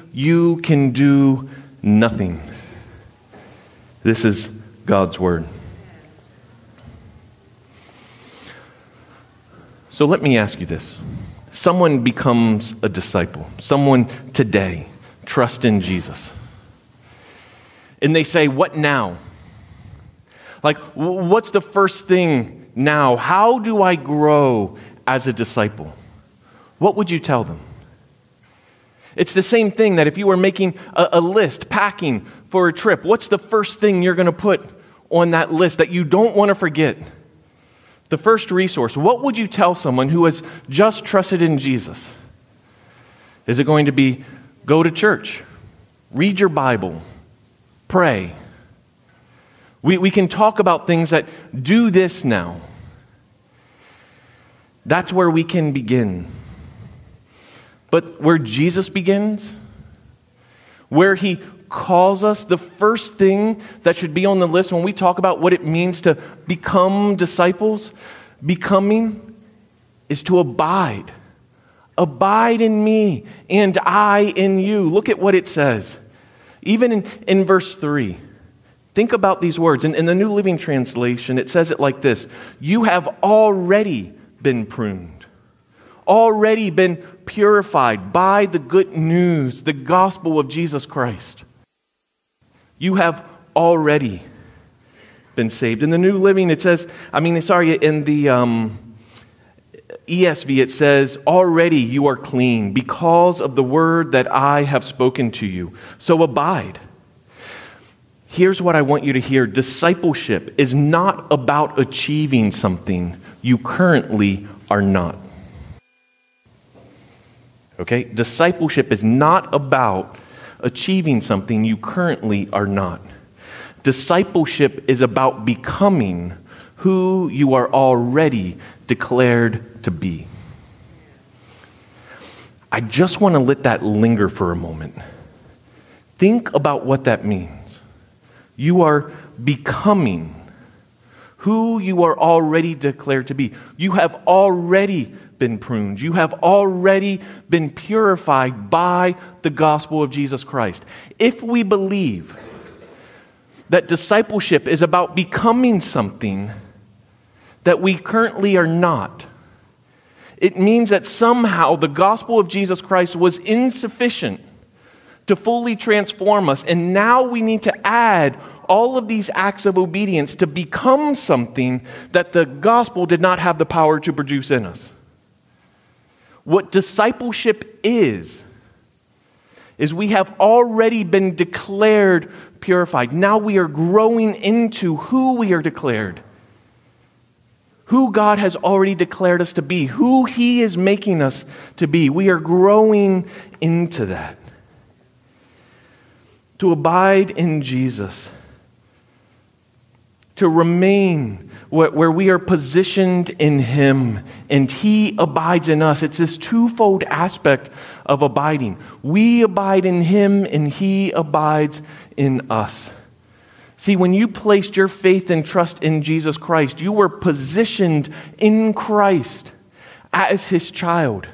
you 0.13 0.57
can 0.57 0.91
do 0.91 1.49
nothing. 1.81 2.41
This 4.03 4.25
is 4.25 4.47
God's 4.85 5.19
word. 5.19 5.45
So 9.89 10.05
let 10.05 10.21
me 10.21 10.37
ask 10.37 10.59
you 10.59 10.65
this. 10.65 10.97
Someone 11.51 12.03
becomes 12.03 12.75
a 12.81 12.89
disciple, 12.89 13.49
someone 13.59 14.05
today 14.33 14.87
trust 15.25 15.65
in 15.65 15.81
Jesus. 15.81 16.31
And 18.01 18.15
they 18.15 18.23
say, 18.23 18.47
What 18.47 18.75
now? 18.75 19.17
Like, 20.63 20.77
what's 20.95 21.51
the 21.51 21.61
first 21.61 22.07
thing 22.07 22.71
now? 22.75 23.15
How 23.15 23.59
do 23.59 23.81
I 23.81 23.95
grow 23.95 24.77
as 25.07 25.27
a 25.27 25.33
disciple? 25.33 25.93
What 26.77 26.95
would 26.95 27.09
you 27.09 27.19
tell 27.19 27.43
them? 27.43 27.59
It's 29.15 29.33
the 29.33 29.43
same 29.43 29.71
thing 29.71 29.95
that 29.97 30.07
if 30.07 30.17
you 30.17 30.27
were 30.27 30.37
making 30.37 30.75
a, 30.93 31.09
a 31.13 31.21
list, 31.21 31.69
packing 31.69 32.25
for 32.47 32.67
a 32.67 32.73
trip, 32.73 33.03
what's 33.03 33.27
the 33.27 33.37
first 33.37 33.79
thing 33.79 34.01
you're 34.01 34.15
going 34.15 34.25
to 34.25 34.31
put 34.31 34.67
on 35.09 35.31
that 35.31 35.51
list 35.51 35.79
that 35.79 35.91
you 35.91 36.03
don't 36.03 36.35
want 36.35 36.49
to 36.49 36.55
forget? 36.55 36.97
The 38.09 38.17
first 38.17 38.51
resource. 38.51 38.95
What 38.95 39.23
would 39.23 39.37
you 39.37 39.47
tell 39.47 39.75
someone 39.75 40.09
who 40.09 40.25
has 40.25 40.43
just 40.69 41.05
trusted 41.05 41.41
in 41.41 41.57
Jesus? 41.57 42.13
Is 43.47 43.59
it 43.59 43.65
going 43.65 43.85
to 43.85 43.91
be 43.91 44.23
go 44.65 44.83
to 44.83 44.91
church, 44.91 45.43
read 46.11 46.39
your 46.39 46.49
Bible, 46.49 47.01
pray? 47.87 48.35
We, 49.81 49.97
we 49.97 50.11
can 50.11 50.27
talk 50.27 50.59
about 50.59 50.87
things 50.87 51.09
that 51.09 51.25
do 51.59 51.89
this 51.89 52.23
now. 52.23 52.61
That's 54.85 55.11
where 55.11 55.29
we 55.29 55.43
can 55.43 55.71
begin. 55.71 56.27
But 57.91 58.21
where 58.21 58.37
Jesus 58.37 58.89
begins, 58.89 59.53
where 60.89 61.15
he 61.15 61.39
calls 61.69 62.23
us, 62.23 62.43
the 62.45 62.57
first 62.57 63.15
thing 63.15 63.61
that 63.83 63.95
should 63.95 64.13
be 64.13 64.25
on 64.25 64.39
the 64.39 64.47
list 64.47 64.73
when 64.73 64.83
we 64.83 64.93
talk 64.93 65.19
about 65.19 65.39
what 65.39 65.53
it 65.53 65.63
means 65.63 66.01
to 66.01 66.15
become 66.47 67.15
disciples, 67.15 67.91
becoming 68.45 69.35
is 70.09 70.23
to 70.23 70.39
abide. 70.39 71.11
Abide 71.97 72.61
in 72.61 72.83
me 72.83 73.25
and 73.49 73.77
I 73.79 74.33
in 74.35 74.59
you. 74.59 74.89
Look 74.89 75.07
at 75.07 75.19
what 75.19 75.35
it 75.35 75.47
says. 75.47 75.97
Even 76.61 76.91
in, 76.91 77.05
in 77.27 77.45
verse 77.45 77.75
3. 77.75 78.17
Think 78.93 79.13
about 79.13 79.39
these 79.39 79.57
words. 79.57 79.85
In, 79.85 79.95
in 79.95 80.05
the 80.05 80.15
New 80.15 80.31
Living 80.31 80.57
Translation, 80.57 81.37
it 81.37 81.49
says 81.49 81.71
it 81.71 81.79
like 81.79 82.01
this 82.01 82.27
You 82.59 82.83
have 82.83 83.07
already 83.23 84.13
been 84.41 84.65
pruned, 84.65 85.25
already 86.05 86.69
been 86.69 87.05
purified 87.25 88.13
by 88.13 88.45
the 88.45 88.59
good 88.59 88.95
news, 88.95 89.63
the 89.63 89.73
gospel 89.73 90.39
of 90.39 90.47
Jesus 90.47 90.85
Christ. 90.85 91.43
You 92.77 92.95
have 92.95 93.23
already 93.55 94.21
been 95.35 95.49
saved. 95.49 95.83
In 95.83 95.89
the 95.89 95.97
New 95.97 96.17
Living, 96.17 96.49
it 96.49 96.61
says, 96.61 96.87
I 97.13 97.19
mean, 97.19 97.39
sorry, 97.41 97.75
in 97.75 98.03
the 98.03 98.29
um, 98.29 98.95
ESV, 100.07 100.57
it 100.57 100.71
says, 100.71 101.17
Already 101.25 101.77
you 101.77 102.07
are 102.07 102.17
clean 102.17 102.73
because 102.73 103.39
of 103.39 103.55
the 103.55 103.63
word 103.63 104.11
that 104.11 104.31
I 104.31 104.63
have 104.63 104.83
spoken 104.83 105.31
to 105.31 105.45
you. 105.45 105.73
So 105.97 106.21
abide. 106.23 106.79
Here's 108.27 108.61
what 108.61 108.75
I 108.75 108.81
want 108.81 109.03
you 109.03 109.13
to 109.13 109.19
hear 109.19 109.45
discipleship 109.45 110.55
is 110.57 110.73
not 110.73 111.27
about 111.31 111.79
achieving 111.79 112.51
something 112.51 113.19
you 113.41 113.57
currently 113.57 114.47
are 114.69 114.81
not. 114.81 115.17
Okay? 117.81 118.03
Discipleship 118.03 118.91
is 118.91 119.03
not 119.03 119.53
about 119.53 120.15
achieving 120.59 121.21
something 121.21 121.63
you 121.63 121.77
currently 121.77 122.49
are 122.51 122.67
not. 122.67 123.01
Discipleship 123.83 124.85
is 124.87 125.01
about 125.01 125.43
becoming 125.43 126.33
who 126.77 127.29
you 127.29 127.55
are 127.55 127.71
already 127.71 128.57
declared 128.87 129.83
to 129.83 129.91
be. 129.91 130.27
I 132.71 132.81
just 132.81 133.19
want 133.19 133.33
to 133.33 133.39
let 133.39 133.63
that 133.63 133.83
linger 133.83 134.29
for 134.29 134.51
a 134.51 134.55
moment. 134.55 134.95
Think 136.17 136.53
about 136.53 136.85
what 136.85 137.03
that 137.05 137.25
means. 137.25 137.81
You 138.55 138.83
are 138.83 139.11
becoming 139.43 140.40
who 141.41 141.79
you 141.79 142.03
are 142.03 142.17
already 142.17 142.75
declared 142.75 143.27
to 143.27 143.33
be. 143.33 143.51
You 143.75 143.93
have 143.93 144.13
already 144.27 145.05
been 145.39 145.57
pruned. 145.57 145.99
You 145.99 146.13
have 146.13 146.33
already 146.35 147.19
been 147.49 147.71
purified 147.71 148.69
by 148.69 149.15
the 149.41 149.49
gospel 149.49 150.03
of 150.03 150.11
Jesus 150.11 150.43
Christ. 150.43 150.85
If 151.17 151.41
we 151.41 151.63
believe 151.63 152.37
that 153.71 153.87
discipleship 153.87 154.67
is 154.67 154.83
about 154.83 155.15
becoming 155.15 155.81
something 155.81 156.51
that 157.63 157.81
we 157.81 157.97
currently 157.97 158.55
are 158.55 158.67
not, 158.67 159.25
it 160.37 160.59
means 160.59 160.91
that 160.91 161.07
somehow 161.07 161.75
the 161.75 161.87
gospel 161.87 162.37
of 162.37 162.49
Jesus 162.49 162.81
Christ 162.81 163.15
was 163.15 163.37
insufficient 163.37 164.41
to 165.25 165.35
fully 165.35 165.75
transform 165.75 166.49
us, 166.49 166.63
and 166.63 166.93
now 166.93 167.23
we 167.23 167.41
need 167.41 167.63
to 167.63 167.87
add 167.87 168.37
all 168.71 168.97
of 168.97 169.09
these 169.09 169.29
acts 169.33 169.65
of 169.65 169.77
obedience 169.77 170.33
to 170.35 170.47
become 170.47 171.13
something 171.13 171.81
that 172.13 172.31
the 172.31 172.45
gospel 172.45 173.05
did 173.05 173.19
not 173.19 173.37
have 173.37 173.57
the 173.57 173.65
power 173.65 173.99
to 173.99 174.13
produce 174.13 174.49
in 174.49 174.65
us. 174.65 174.93
What 176.45 176.71
discipleship 176.71 177.81
is, 177.83 178.45
is 179.77 179.93
we 179.93 180.07
have 180.07 180.33
already 180.39 181.03
been 181.03 181.35
declared 181.35 182.31
purified. 182.61 183.11
Now 183.11 183.37
we 183.37 183.57
are 183.57 183.67
growing 183.67 184.35
into 184.35 184.95
who 184.95 185.33
we 185.33 185.51
are 185.51 185.61
declared, 185.61 186.21
who 187.85 188.13
God 188.13 188.37
has 188.37 188.55
already 188.55 188.95
declared 188.95 189.41
us 189.41 189.51
to 189.53 189.61
be, 189.61 189.87
who 189.87 190.23
He 190.23 190.61
is 190.61 190.77
making 190.77 191.21
us 191.21 191.43
to 191.75 191.87
be. 191.87 192.09
We 192.09 192.29
are 192.29 192.39
growing 192.39 193.27
into 193.59 194.05
that. 194.05 194.37
To 196.59 196.71
abide 196.71 197.31
in 197.31 197.61
Jesus, 197.63 198.29
to 200.41 200.49
remain 200.49 201.51
where 201.69 202.11
we 202.11 202.31
are 202.31 202.39
positioned 202.39 203.29
in 203.29 203.59
Him 203.59 204.25
and 204.49 204.69
He 204.69 205.15
abides 205.19 205.69
in 205.69 205.83
us. 205.83 206.01
It's 206.01 206.17
this 206.17 206.35
twofold 206.35 207.03
aspect 207.03 207.69
of 208.07 208.23
abiding. 208.23 208.79
We 209.03 209.43
abide 209.43 209.85
in 209.85 210.01
Him 210.01 210.45
and 210.45 210.67
He 210.67 211.11
abides 211.11 211.83
in 212.17 212.49
us. 212.49 212.89
See, 213.77 213.95
when 213.95 214.15
you 214.15 214.27
placed 214.27 214.75
your 214.75 214.87
faith 214.87 215.29
and 215.29 215.45
trust 215.45 215.83
in 215.83 216.01
Jesus 216.01 216.37
Christ, 216.37 216.81
you 216.81 216.91
were 216.91 217.07
positioned 217.07 218.11
in 218.39 218.73
Christ 218.73 219.51
as 220.11 220.47
His 220.47 220.71
child. 220.71 221.27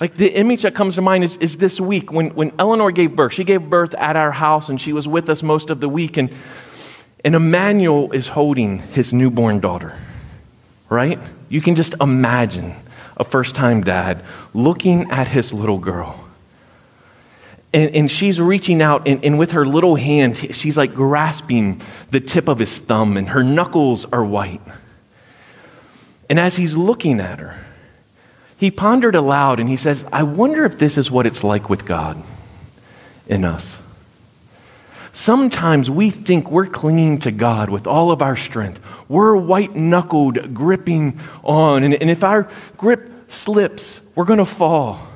Like 0.00 0.16
the 0.16 0.28
image 0.28 0.62
that 0.62 0.76
comes 0.76 0.94
to 0.94 1.02
mind 1.02 1.24
is, 1.24 1.36
is 1.38 1.56
this 1.56 1.80
week 1.80 2.12
when, 2.12 2.30
when 2.36 2.52
Eleanor 2.60 2.92
gave 2.92 3.16
birth. 3.16 3.32
She 3.32 3.42
gave 3.42 3.68
birth 3.68 3.94
at 3.94 4.14
our 4.14 4.30
house 4.30 4.68
and 4.68 4.80
she 4.80 4.92
was 4.92 5.08
with 5.08 5.28
us 5.28 5.42
most 5.42 5.68
of 5.68 5.80
the 5.80 5.88
week. 5.88 6.16
And 6.16 6.30
and 7.24 7.34
Emmanuel 7.34 8.12
is 8.12 8.28
holding 8.28 8.78
his 8.78 9.12
newborn 9.12 9.60
daughter, 9.60 9.98
right? 10.90 11.18
You 11.48 11.62
can 11.62 11.74
just 11.74 11.94
imagine 12.00 12.74
a 13.16 13.24
first 13.24 13.54
time 13.54 13.82
dad 13.82 14.22
looking 14.52 15.10
at 15.10 15.28
his 15.28 15.52
little 15.52 15.78
girl. 15.78 16.20
And, 17.72 17.96
and 17.96 18.10
she's 18.10 18.40
reaching 18.40 18.82
out, 18.82 19.08
and, 19.08 19.24
and 19.24 19.38
with 19.38 19.52
her 19.52 19.66
little 19.66 19.96
hand, 19.96 20.36
she's 20.36 20.76
like 20.76 20.94
grasping 20.94 21.80
the 22.10 22.20
tip 22.20 22.46
of 22.46 22.58
his 22.58 22.76
thumb, 22.78 23.16
and 23.16 23.30
her 23.30 23.42
knuckles 23.42 24.04
are 24.04 24.24
white. 24.24 24.60
And 26.28 26.38
as 26.38 26.56
he's 26.56 26.74
looking 26.74 27.20
at 27.20 27.38
her, 27.38 27.64
he 28.56 28.70
pondered 28.70 29.14
aloud 29.14 29.60
and 29.60 29.68
he 29.68 29.76
says, 29.76 30.06
I 30.12 30.22
wonder 30.22 30.64
if 30.64 30.78
this 30.78 30.96
is 30.96 31.10
what 31.10 31.26
it's 31.26 31.44
like 31.44 31.68
with 31.68 31.84
God 31.84 32.22
in 33.26 33.44
us. 33.44 33.78
Sometimes 35.14 35.88
we 35.88 36.10
think 36.10 36.50
we're 36.50 36.66
clinging 36.66 37.20
to 37.20 37.30
God 37.30 37.70
with 37.70 37.86
all 37.86 38.10
of 38.10 38.20
our 38.20 38.36
strength. 38.36 38.80
We're 39.08 39.36
white 39.36 39.76
knuckled, 39.76 40.52
gripping 40.52 41.20
on. 41.44 41.84
And, 41.84 41.94
and 41.94 42.10
if 42.10 42.24
our 42.24 42.50
grip 42.76 43.30
slips, 43.30 44.00
we're 44.16 44.24
going 44.24 44.40
to 44.40 44.44
fall. 44.44 45.06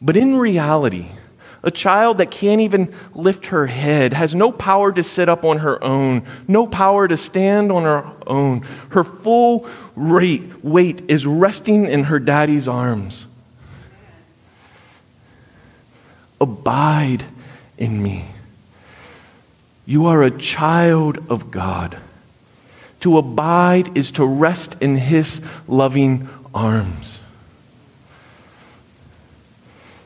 But 0.00 0.16
in 0.16 0.36
reality, 0.36 1.08
a 1.64 1.70
child 1.72 2.18
that 2.18 2.30
can't 2.30 2.60
even 2.60 2.94
lift 3.12 3.46
her 3.46 3.66
head, 3.66 4.12
has 4.12 4.36
no 4.36 4.52
power 4.52 4.92
to 4.92 5.02
sit 5.02 5.28
up 5.28 5.44
on 5.44 5.58
her 5.58 5.82
own, 5.82 6.24
no 6.46 6.64
power 6.68 7.08
to 7.08 7.16
stand 7.16 7.72
on 7.72 7.82
her 7.82 8.06
own. 8.24 8.60
Her 8.90 9.02
full 9.02 9.68
rate, 9.96 10.64
weight 10.64 11.02
is 11.08 11.26
resting 11.26 11.86
in 11.86 12.04
her 12.04 12.20
daddy's 12.20 12.68
arms. 12.68 13.26
Abide 16.40 17.24
in 17.78 18.00
me. 18.00 18.26
You 19.86 20.06
are 20.06 20.24
a 20.24 20.32
child 20.32 21.24
of 21.30 21.52
God. 21.52 21.96
To 23.00 23.18
abide 23.18 23.96
is 23.96 24.10
to 24.12 24.26
rest 24.26 24.76
in 24.80 24.96
His 24.96 25.40
loving 25.68 26.28
arms. 26.52 27.20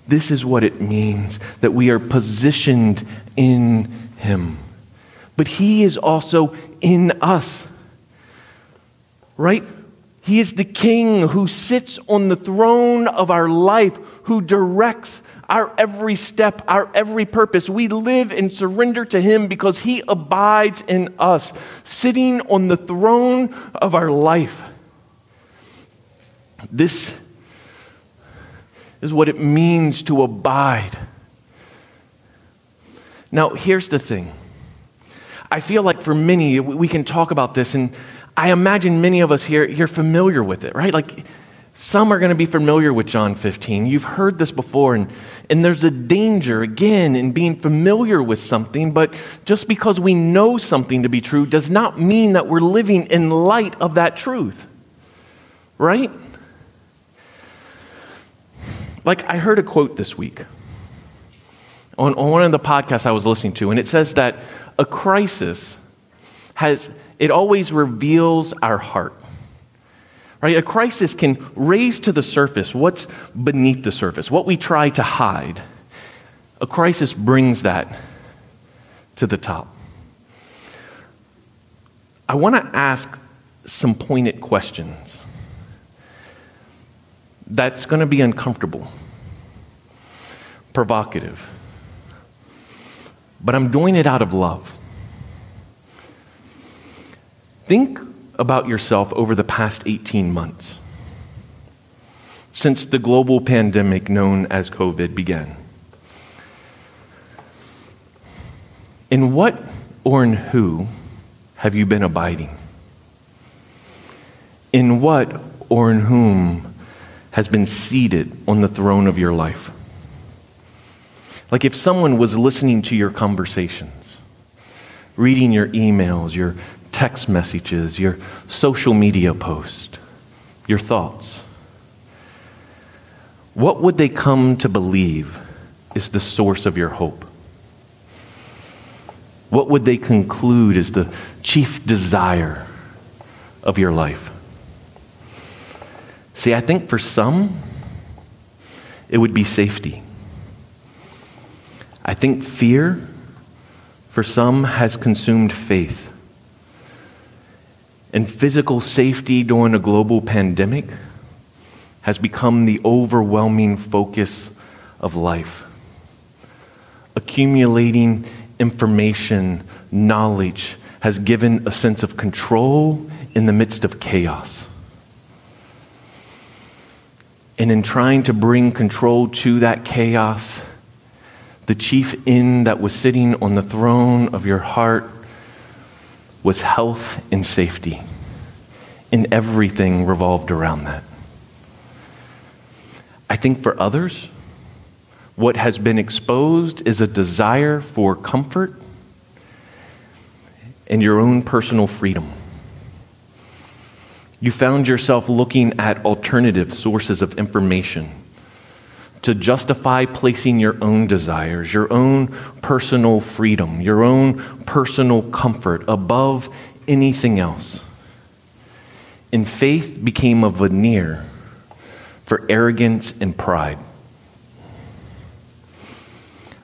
This 0.07 0.31
is 0.31 0.45
what 0.45 0.65
it 0.65 0.81
means 0.81 1.39
that 1.61 1.73
we 1.73 1.89
are 1.89 1.99
positioned 1.99 3.07
in 3.37 3.85
Him. 4.19 4.59
But 5.37 5.49
He 5.49 5.83
is 5.83 5.97
also 5.97 6.55
in 6.83 7.13
us. 7.23 7.67
Right? 9.39 9.65
He 10.21 10.41
is 10.41 10.53
the 10.55 10.65
King 10.65 11.29
who 11.29 11.47
sits 11.47 11.99
on 12.07 12.29
the 12.29 12.37
throne 12.37 13.09
of 13.09 13.31
our 13.31 13.49
life, 13.49 13.97
who 14.25 14.43
directs 14.43 15.23
our 15.51 15.75
every 15.77 16.15
step, 16.15 16.63
our 16.69 16.89
every 16.95 17.27
purpose. 17.27 17.69
We 17.69 17.89
live 17.89 18.33
and 18.33 18.53
surrender 18.53 19.05
to 19.07 19.21
Him 19.21 19.49
because 19.49 19.81
He 19.81 20.03
abides 20.07 20.83
in 20.87 21.15
us, 21.19 21.53
sitting 21.83 22.41
on 22.43 22.69
the 22.69 22.77
throne 22.77 23.53
of 23.75 23.95
our 23.95 24.11
life. 24.11 24.63
This 26.71 27.19
is 29.01 29.13
what 29.13 29.29
it 29.29 29.39
means 29.39 30.05
to 30.05 30.23
abide. 30.23 30.97
Now, 33.33 33.51
here's 33.51 33.89
the 33.89 33.99
thing. 33.99 34.33
I 35.51 35.61
feel 35.61 35.83
like 35.83 36.01
for 36.01 36.15
many, 36.15 36.61
we 36.61 36.87
can 36.87 37.03
talk 37.03 37.33
about 37.33 37.55
this, 37.55 37.75
and 37.75 37.93
I 38.37 38.53
imagine 38.53 39.01
many 39.01 39.21
of 39.21 39.33
us 39.33 39.43
here, 39.43 39.65
you're 39.65 39.89
familiar 39.89 40.45
with 40.45 40.65
it, 40.65 40.77
right? 40.77 40.93
Like, 40.93 41.25
some 41.75 42.13
are 42.13 42.19
going 42.19 42.31
to 42.31 42.37
be 42.37 42.47
familiar 42.47 42.93
with 42.93 43.07
John 43.07 43.35
15. 43.35 43.87
You've 43.87 44.05
heard 44.05 44.39
this 44.39 44.53
before, 44.53 44.95
and, 44.95 45.11
and 45.51 45.65
there's 45.65 45.83
a 45.83 45.91
danger, 45.91 46.63
again, 46.63 47.17
in 47.17 47.33
being 47.33 47.57
familiar 47.57 48.23
with 48.23 48.39
something, 48.39 48.93
but 48.93 49.13
just 49.45 49.67
because 49.67 49.99
we 49.99 50.15
know 50.15 50.57
something 50.57 51.03
to 51.03 51.09
be 51.09 51.21
true 51.21 51.45
does 51.45 51.69
not 51.69 51.99
mean 51.99 52.35
that 52.35 52.47
we're 52.47 52.61
living 52.61 53.07
in 53.07 53.31
light 53.31 53.75
of 53.81 53.97
that 53.97 54.17
truth. 54.17 54.69
Right? 55.77 56.11
Like, 59.05 59.25
I 59.25 59.39
heard 59.39 59.59
a 59.59 59.63
quote 59.65 59.97
this 59.97 60.17
week 60.17 60.45
on, 61.99 62.15
on 62.15 62.31
one 62.31 62.43
of 62.43 62.53
the 62.53 62.61
podcasts 62.61 63.05
I 63.05 63.11
was 63.11 63.27
listening 63.27 63.55
to, 63.55 63.71
and 63.71 63.81
it 63.81 63.89
says 63.89 64.15
that 64.15 64.37
a 64.79 64.85
crisis 64.85 65.77
has, 66.55 66.89
it 67.19 67.33
always 67.33 67.73
reveals 67.73 68.55
our 68.63 68.79
heart. 68.79 69.20
Right? 70.41 70.57
A 70.57 70.63
crisis 70.63 71.15
can 71.15 71.45
raise 71.55 72.01
to 72.01 72.13
the 72.13 72.23
surface 72.23 72.75
what's 72.75 73.07
beneath 73.43 73.83
the 73.83 73.93
surface, 73.93 74.31
what 74.31 74.47
we 74.47 74.57
try 74.57 74.89
to 74.91 75.03
hide. 75.03 75.63
A 76.61 76.67
crisis 76.67 77.13
brings 77.13 77.63
that 77.63 77.95
to 79.17 79.27
the 79.27 79.37
top. 79.37 79.75
I 82.29 82.37
want 82.37 82.55
to 82.55 82.77
ask 82.77 83.19
some 83.67 83.95
pointed 83.95 84.41
questions. 84.41 85.21
That's 87.47 87.85
going 87.85 88.01
to 88.01 88.07
be 88.07 88.21
uncomfortable, 88.21 88.91
provocative, 90.73 91.51
but 93.41 93.55
I'm 93.55 93.71
doing 93.71 93.97
it 93.97 94.07
out 94.07 94.23
of 94.23 94.33
love. 94.33 94.73
Think 97.65 97.99
about 98.41 98.67
yourself 98.67 99.13
over 99.13 99.35
the 99.35 99.45
past 99.45 99.83
18 99.87 100.33
months 100.33 100.79
since 102.53 102.87
the 102.87 102.99
global 102.99 103.41
pandemic 103.41 104.09
known 104.09 104.47
as 104.47 104.71
COVID 104.71 105.15
began? 105.15 105.55
In 109.11 109.35
what 109.35 109.61
or 110.03 110.25
in 110.25 110.33
who 110.33 110.89
have 111.57 111.75
you 111.75 111.85
been 111.85 112.03
abiding? 112.03 112.57
In 114.73 115.01
what 115.01 115.41
or 115.69 115.91
in 115.91 116.01
whom 116.01 116.75
has 117.33 117.49
been 117.49 117.67
seated 117.67 118.37
on 118.49 118.61
the 118.61 118.69
throne 118.69 119.07
of 119.07 119.19
your 119.19 119.33
life? 119.33 119.71
Like 121.51 121.65
if 121.65 121.75
someone 121.75 122.19
was 122.19 122.37
listening 122.37 122.83
to 122.83 122.97
your 122.97 123.11
conversations, 123.11 124.19
reading 125.17 125.53
your 125.53 125.69
emails, 125.69 126.35
your 126.35 126.55
text 126.93 127.29
messages, 127.29 127.99
your 127.99 128.19
social 128.49 128.95
media 128.95 129.35
post, 129.35 129.99
your 130.67 130.79
thoughts? 130.79 131.43
What 133.55 133.81
would 133.81 133.99
they 133.99 134.09
come 134.09 134.57
to 134.59 134.69
believe 134.69 135.39
is 135.95 136.11
the 136.11 136.21
source 136.21 136.67
of 136.67 136.77
your 136.77 136.89
hope? 136.91 137.25
What 139.51 139.69
would 139.69 139.85
they 139.85 139.97
conclude 139.97 140.77
is 140.77 140.93
the 140.93 141.13
chief 141.43 141.85
desire 141.85 142.67
of 143.63 143.79
your 143.79 143.93
life? 143.93 144.31
See, 146.35 146.55
I 146.55 146.61
think 146.61 146.89
for 146.89 146.99
some, 146.99 147.61
it 149.09 149.19
would 149.19 149.35
be 149.35 149.45
safety. 149.45 150.03
I 152.05 152.15
think 152.15 152.43
fear, 152.43 153.07
for 154.09 154.23
some, 154.23 154.65
has 154.65 154.97
consumed 154.97 155.53
faith. 155.53 156.10
And 158.13 158.29
physical 158.29 158.81
safety 158.81 159.43
during 159.43 159.75
a 159.75 159.79
global 159.79 160.21
pandemic 160.21 160.87
has 162.03 162.19
become 162.19 162.65
the 162.65 162.81
overwhelming 162.85 163.77
focus 163.77 164.51
of 164.99 165.15
life. 165.15 165.65
Accumulating 167.15 168.25
information, 168.59 169.63
knowledge 169.93 170.77
has 171.01 171.19
given 171.19 171.67
a 171.67 171.71
sense 171.71 172.03
of 172.03 172.17
control 172.17 173.11
in 173.35 173.47
the 173.47 173.53
midst 173.53 173.85
of 173.85 174.01
chaos. 174.01 174.69
And 177.59 177.71
in 177.71 177.83
trying 177.83 178.23
to 178.25 178.33
bring 178.33 178.73
control 178.73 179.29
to 179.29 179.61
that 179.61 179.85
chaos, 179.85 180.63
the 181.67 181.75
chief 181.75 182.15
end 182.27 182.67
that 182.67 182.81
was 182.81 182.95
sitting 182.95 183.41
on 183.43 183.55
the 183.55 183.63
throne 183.63 184.35
of 184.35 184.47
your 184.47 184.59
heart 184.59 185.09
was 186.43 186.63
health 186.63 187.25
and 187.33 187.45
safety. 187.45 188.01
And 189.13 189.33
everything 189.33 190.07
revolved 190.07 190.51
around 190.51 190.85
that. 190.85 191.03
I 193.29 193.37
think 193.37 193.59
for 193.59 193.81
others, 193.81 194.29
what 195.37 195.57
has 195.57 195.79
been 195.79 195.99
exposed 195.99 196.87
is 196.87 197.01
a 197.01 197.07
desire 197.07 197.81
for 197.81 198.15
comfort 198.15 198.75
and 200.87 201.03
your 201.03 201.21
own 201.21 201.43
personal 201.43 201.87
freedom. 201.87 202.33
You 204.41 204.51
found 204.51 204.89
yourself 204.89 205.29
looking 205.29 205.79
at 205.79 206.05
alternative 206.05 206.73
sources 206.73 207.23
of 207.23 207.39
information 207.39 208.20
to 209.23 209.35
justify 209.35 210.07
placing 210.07 210.59
your 210.59 210.77
own 210.83 211.07
desires, 211.07 211.73
your 211.73 211.93
own 211.93 212.29
personal 212.63 213.21
freedom, 213.21 213.81
your 213.81 214.03
own 214.03 214.39
personal 214.65 215.23
comfort 215.23 215.85
above 215.89 216.49
anything 216.89 217.39
else. 217.39 217.83
And 219.33 219.49
faith 219.49 219.99
became 220.03 220.43
a 220.43 220.51
veneer 220.51 221.27
for 222.25 222.47
arrogance 222.49 223.13
and 223.21 223.37
pride. 223.37 223.79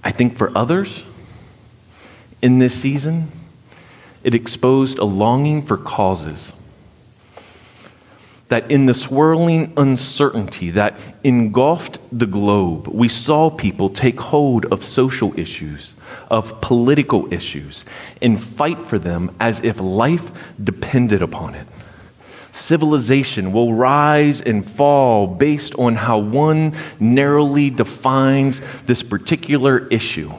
I 0.03 0.11
think 0.11 0.37
for 0.37 0.57
others 0.57 1.05
in 2.41 2.59
this 2.59 2.75
season, 2.75 3.31
it 4.23 4.35
exposed 4.35 4.99
a 4.99 5.05
longing 5.05 5.63
for 5.63 5.77
causes 5.77 6.53
that 8.49 8.71
in 8.71 8.87
the 8.87 8.95
swirling 8.95 9.73
uncertainty 9.76 10.71
that 10.71 10.99
engulfed 11.25 11.99
the 12.17 12.26
globe, 12.26 12.87
we 12.87 13.09
saw 13.09 13.50
people 13.50 13.91
take 13.91 14.21
hold 14.21 14.65
of 14.67 14.85
social 14.85 15.38
issues, 15.38 15.95
of 16.31 16.61
political 16.61 17.33
issues, 17.33 17.85
and 18.23 18.41
fight 18.41 18.79
for 18.79 18.99
them 18.99 19.35
as 19.41 19.61
if 19.65 19.81
life 19.81 20.31
depended 20.62 21.23
upon 21.23 21.55
it. 21.57 21.67
Civilization 22.53 23.53
will 23.53 23.75
rise 23.75 24.41
and 24.41 24.65
fall 24.65 25.26
based 25.26 25.75
on 25.75 25.97
how 25.97 26.19
one 26.19 26.75
narrowly 26.99 27.69
defines 27.69 28.61
this 28.87 29.03
particular 29.03 29.87
issue. 29.88 30.33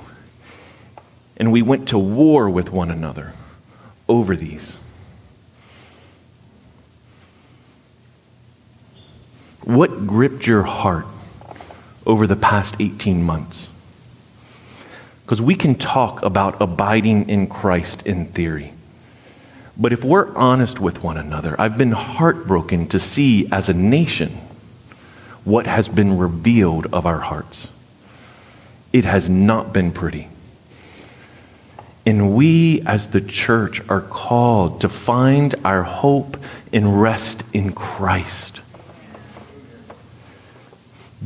And 1.35 1.51
we 1.51 1.61
went 1.61 1.89
to 1.89 1.99
war 1.99 2.49
with 2.49 2.71
one 2.71 2.89
another 2.89 3.33
over 4.07 4.35
these. 4.35 4.77
What 9.67 10.07
gripped 10.07 10.47
your 10.47 10.63
heart 10.63 11.05
over 12.05 12.25
the 12.25 12.37
past 12.37 12.77
18 12.79 13.21
months? 13.21 13.67
Because 15.25 15.41
we 15.41 15.55
can 15.55 15.75
talk 15.75 16.23
about 16.23 16.61
abiding 16.61 17.27
in 17.27 17.47
Christ 17.47 18.07
in 18.07 18.27
theory. 18.27 18.71
But 19.75 19.91
if 19.91 20.05
we're 20.05 20.33
honest 20.37 20.79
with 20.79 21.03
one 21.03 21.17
another, 21.17 21.59
I've 21.59 21.77
been 21.77 21.91
heartbroken 21.91 22.87
to 22.87 22.97
see 22.97 23.51
as 23.51 23.67
a 23.67 23.73
nation 23.73 24.37
what 25.43 25.67
has 25.67 25.89
been 25.89 26.17
revealed 26.17 26.87
of 26.93 27.05
our 27.05 27.19
hearts. 27.19 27.67
It 28.93 29.03
has 29.03 29.27
not 29.27 29.73
been 29.73 29.91
pretty. 29.91 30.29
And 32.05 32.37
we, 32.37 32.83
as 32.83 33.09
the 33.09 33.19
church, 33.19 33.81
are 33.89 33.99
called 33.99 34.79
to 34.79 34.87
find 34.87 35.55
our 35.65 35.83
hope 35.83 36.37
and 36.71 37.01
rest 37.01 37.43
in 37.51 37.73
Christ. 37.73 38.61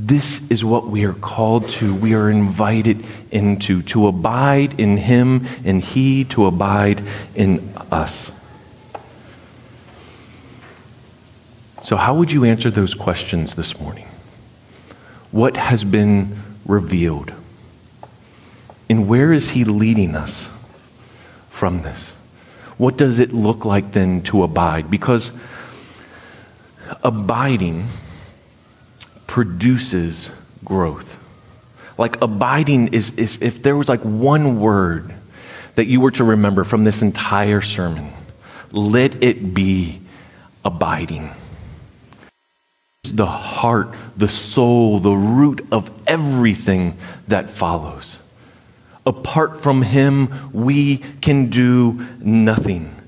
This 0.04 0.42
is 0.50 0.66
what 0.66 0.88
we 0.88 1.06
are 1.06 1.14
called 1.14 1.70
to. 1.70 1.94
We 1.94 2.16
are 2.16 2.28
invited 2.28 3.06
into 3.30 3.84
to 3.84 4.08
abide 4.08 4.80
in 4.80 4.98
Him 4.98 5.46
and 5.64 5.80
He 5.80 6.24
to 6.26 6.48
abide 6.48 7.04
in 7.36 7.72
us. 7.92 8.32
So, 11.84 11.98
how 11.98 12.16
would 12.16 12.32
you 12.32 12.46
answer 12.46 12.72
those 12.72 12.96
questions 12.96 13.54
this 13.54 13.80
morning? 13.80 14.08
What 15.30 15.56
has 15.56 15.84
been 15.84 16.36
revealed? 16.66 17.32
And 18.90 19.08
where 19.08 19.32
is 19.32 19.52
He 19.52 19.66
leading 19.66 20.16
us 20.16 20.50
from 21.52 21.84
this? 21.84 22.14
What 22.80 22.98
does 22.98 23.20
it 23.20 23.34
look 23.34 23.66
like 23.66 23.92
then 23.92 24.24
to 24.24 24.42
abide? 24.42 24.90
Because 24.90 25.32
abiding 27.04 27.88
produces 29.32 30.30
growth. 30.66 31.18
Like 31.98 32.22
abiding 32.22 32.90
is, 32.90 33.12
is 33.12 33.40
if 33.42 33.64
there 33.64 33.78
was 33.78 33.88
like 33.88 34.02
one 34.02 34.60
word 34.60 35.14
that 35.76 35.88
you 35.88 36.02
were 36.02 36.12
to 36.12 36.26
remember 36.26 36.66
from 36.66 36.84
this 36.84 37.02
entire 37.02 37.62
sermon, 37.62 38.12
let 38.74 39.24
it 39.24 39.54
be 39.54 40.02
abiding. 40.66 41.32
The 43.06 43.26
heart, 43.26 43.96
the 44.18 44.28
soul, 44.28 45.00
the 45.00 45.16
root 45.16 45.66
of 45.72 45.90
everything 46.06 46.98
that 47.30 47.50
follows. 47.50 48.18
Apart 49.06 49.64
from 49.64 49.82
Him, 49.82 50.52
we 50.52 50.98
can 50.98 51.50
do 51.50 52.06
nothing. 52.20 53.01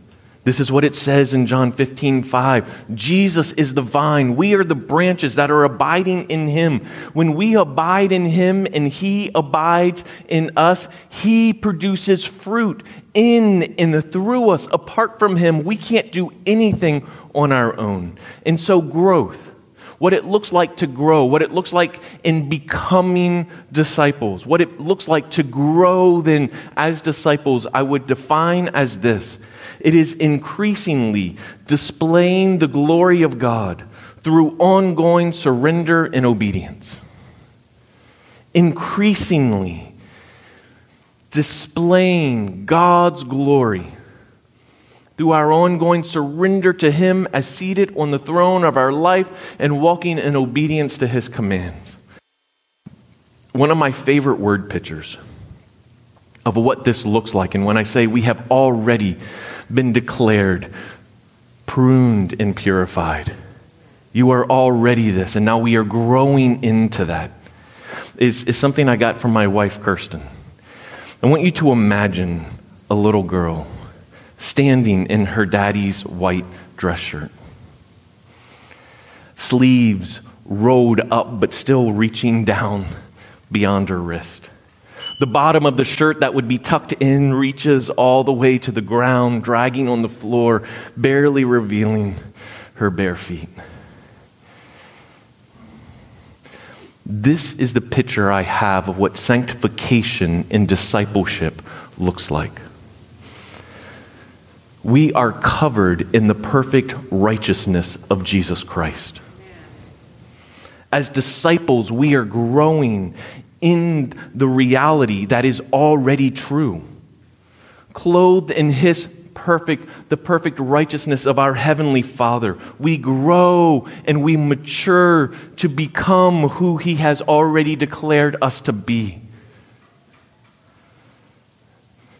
This 0.43 0.59
is 0.59 0.69
what 0.69 0.83
it 0.83 0.93
says 0.93 1.33
in 1.33 1.47
John 1.47 1.71
15, 1.71 2.23
5. 2.23 2.95
Jesus 2.95 3.53
is 3.53 3.73
the 3.73 3.81
vine. 3.81 4.35
We 4.35 4.53
are 4.55 4.63
the 4.65 4.75
branches 4.75 5.35
that 5.35 5.49
are 5.49 5.63
abiding 5.63 6.29
in 6.29 6.49
him. 6.49 6.81
When 7.13 7.33
we 7.33 7.55
abide 7.55 8.11
in 8.11 8.25
him 8.25 8.67
and 8.73 8.89
he 8.89 9.31
abides 9.33 10.03
in 10.27 10.51
us, 10.57 10.89
he 11.07 11.53
produces 11.53 12.25
fruit 12.25 12.83
in 13.13 13.75
and 13.77 14.11
through 14.11 14.49
us. 14.49 14.67
Apart 14.71 15.17
from 15.17 15.37
him, 15.37 15.63
we 15.63 15.77
can't 15.77 16.11
do 16.11 16.29
anything 16.45 17.07
on 17.33 17.53
our 17.53 17.77
own. 17.79 18.17
And 18.45 18.59
so, 18.59 18.81
growth, 18.81 19.49
what 19.97 20.11
it 20.11 20.25
looks 20.25 20.51
like 20.51 20.75
to 20.77 20.87
grow, 20.87 21.23
what 21.23 21.41
it 21.41 21.51
looks 21.51 21.71
like 21.71 22.01
in 22.25 22.49
becoming 22.49 23.47
disciples, 23.71 24.45
what 24.45 24.59
it 24.59 24.81
looks 24.81 25.07
like 25.07 25.31
to 25.31 25.43
grow 25.43 26.19
then 26.19 26.51
as 26.75 27.01
disciples, 27.01 27.65
I 27.73 27.81
would 27.81 28.07
define 28.07 28.67
as 28.67 28.99
this 28.99 29.37
it 29.83 29.93
is 29.93 30.13
increasingly 30.13 31.35
displaying 31.67 32.59
the 32.59 32.67
glory 32.67 33.21
of 33.21 33.37
God 33.37 33.83
through 34.21 34.55
ongoing 34.57 35.33
surrender 35.33 36.05
and 36.05 36.25
obedience. 36.25 36.97
Increasingly 38.53 39.93
displaying 41.31 42.65
God's 42.65 43.25
glory 43.25 43.91
through 45.17 45.31
our 45.31 45.51
ongoing 45.51 46.03
surrender 46.03 46.71
to 46.73 46.89
Him 46.89 47.27
as 47.33 47.45
seated 47.45 47.95
on 47.97 48.11
the 48.11 48.19
throne 48.19 48.63
of 48.63 48.77
our 48.77 48.93
life 48.93 49.55
and 49.59 49.81
walking 49.81 50.17
in 50.17 50.35
obedience 50.37 50.97
to 50.99 51.07
His 51.07 51.27
commands. 51.27 51.97
One 53.51 53.69
of 53.69 53.77
my 53.77 53.91
favorite 53.91 54.39
word 54.39 54.69
pictures 54.69 55.17
of 56.45 56.55
what 56.57 56.83
this 56.83 57.05
looks 57.05 57.33
like, 57.33 57.55
and 57.55 57.65
when 57.65 57.77
I 57.77 57.83
say 57.83 58.07
we 58.07 58.21
have 58.23 58.51
already 58.51 59.17
been 59.73 59.93
declared 59.93 60.71
pruned 61.65 62.39
and 62.39 62.55
purified. 62.55 63.33
You 64.11 64.31
are 64.31 64.45
already 64.45 65.09
this, 65.09 65.35
and 65.35 65.45
now 65.45 65.57
we 65.57 65.75
are 65.75 65.83
growing 65.83 66.63
into 66.63 67.05
that. 67.05 67.31
Is, 68.17 68.43
is 68.43 68.57
something 68.57 68.87
I 68.87 68.95
got 68.95 69.19
from 69.19 69.31
my 69.31 69.47
wife, 69.47 69.81
Kirsten. 69.81 70.21
I 71.23 71.27
want 71.27 71.41
you 71.41 71.51
to 71.51 71.71
imagine 71.71 72.45
a 72.89 72.95
little 72.95 73.23
girl 73.23 73.65
standing 74.37 75.07
in 75.07 75.25
her 75.25 75.45
daddy's 75.45 76.05
white 76.05 76.45
dress 76.77 76.99
shirt, 76.99 77.31
sleeves 79.35 80.19
rolled 80.45 80.99
up 80.99 81.39
but 81.39 81.53
still 81.53 81.93
reaching 81.93 82.43
down 82.43 82.85
beyond 83.51 83.89
her 83.89 83.99
wrist 83.99 84.49
The 85.23 85.27
bottom 85.27 85.65
of 85.65 85.77
the 85.77 85.85
shirt 85.85 86.19
that 86.19 86.33
would 86.33 86.49
be 86.49 86.57
tucked 86.57 86.91
in 86.91 87.33
reaches 87.33 87.89
all 87.89 88.25
the 88.25 88.33
way 88.33 88.57
to 88.57 88.73
the 88.73 88.81
ground, 88.81 89.45
dragging 89.45 89.87
on 89.87 90.01
the 90.01 90.09
floor, 90.09 90.63
barely 90.97 91.45
revealing 91.45 92.17
her 92.73 92.89
bare 92.89 93.15
feet. 93.15 93.47
This 97.05 97.53
is 97.53 97.71
the 97.71 97.79
picture 97.79 98.33
I 98.33 98.41
have 98.41 98.89
of 98.89 98.97
what 98.97 99.15
sanctification 99.15 100.45
in 100.49 100.65
discipleship 100.65 101.61
looks 101.97 102.29
like. 102.29 102.59
We 104.83 105.13
are 105.13 105.31
covered 105.31 106.13
in 106.13 106.27
the 106.27 106.35
perfect 106.35 106.95
righteousness 107.11 107.97
of 108.09 108.25
Jesus 108.25 108.65
Christ. 108.65 109.21
As 110.91 111.07
disciples, 111.07 111.93
we 111.93 112.13
are 112.15 112.25
growing 112.25 113.15
in 113.63 114.13
the 114.35 114.45
reality 114.45 115.25
that 115.25 115.45
is 115.45 115.61
already 115.71 116.29
true. 116.29 116.83
Clothed 117.93 118.51
in 118.51 118.69
His 118.69 119.07
perfect, 119.33 119.87
the 120.09 120.17
perfect 120.17 120.59
righteousness 120.59 121.25
of 121.25 121.39
our 121.39 121.53
Heavenly 121.53 122.01
Father, 122.01 122.57
we 122.77 122.97
grow 122.97 123.87
and 124.03 124.21
we 124.21 124.35
mature 124.35 125.33
to 125.55 125.69
become 125.69 126.49
who 126.49 126.75
He 126.75 126.95
has 126.95 127.21
already 127.21 127.77
declared 127.77 128.35
us 128.41 128.59
to 128.61 128.73
be. 128.73 129.21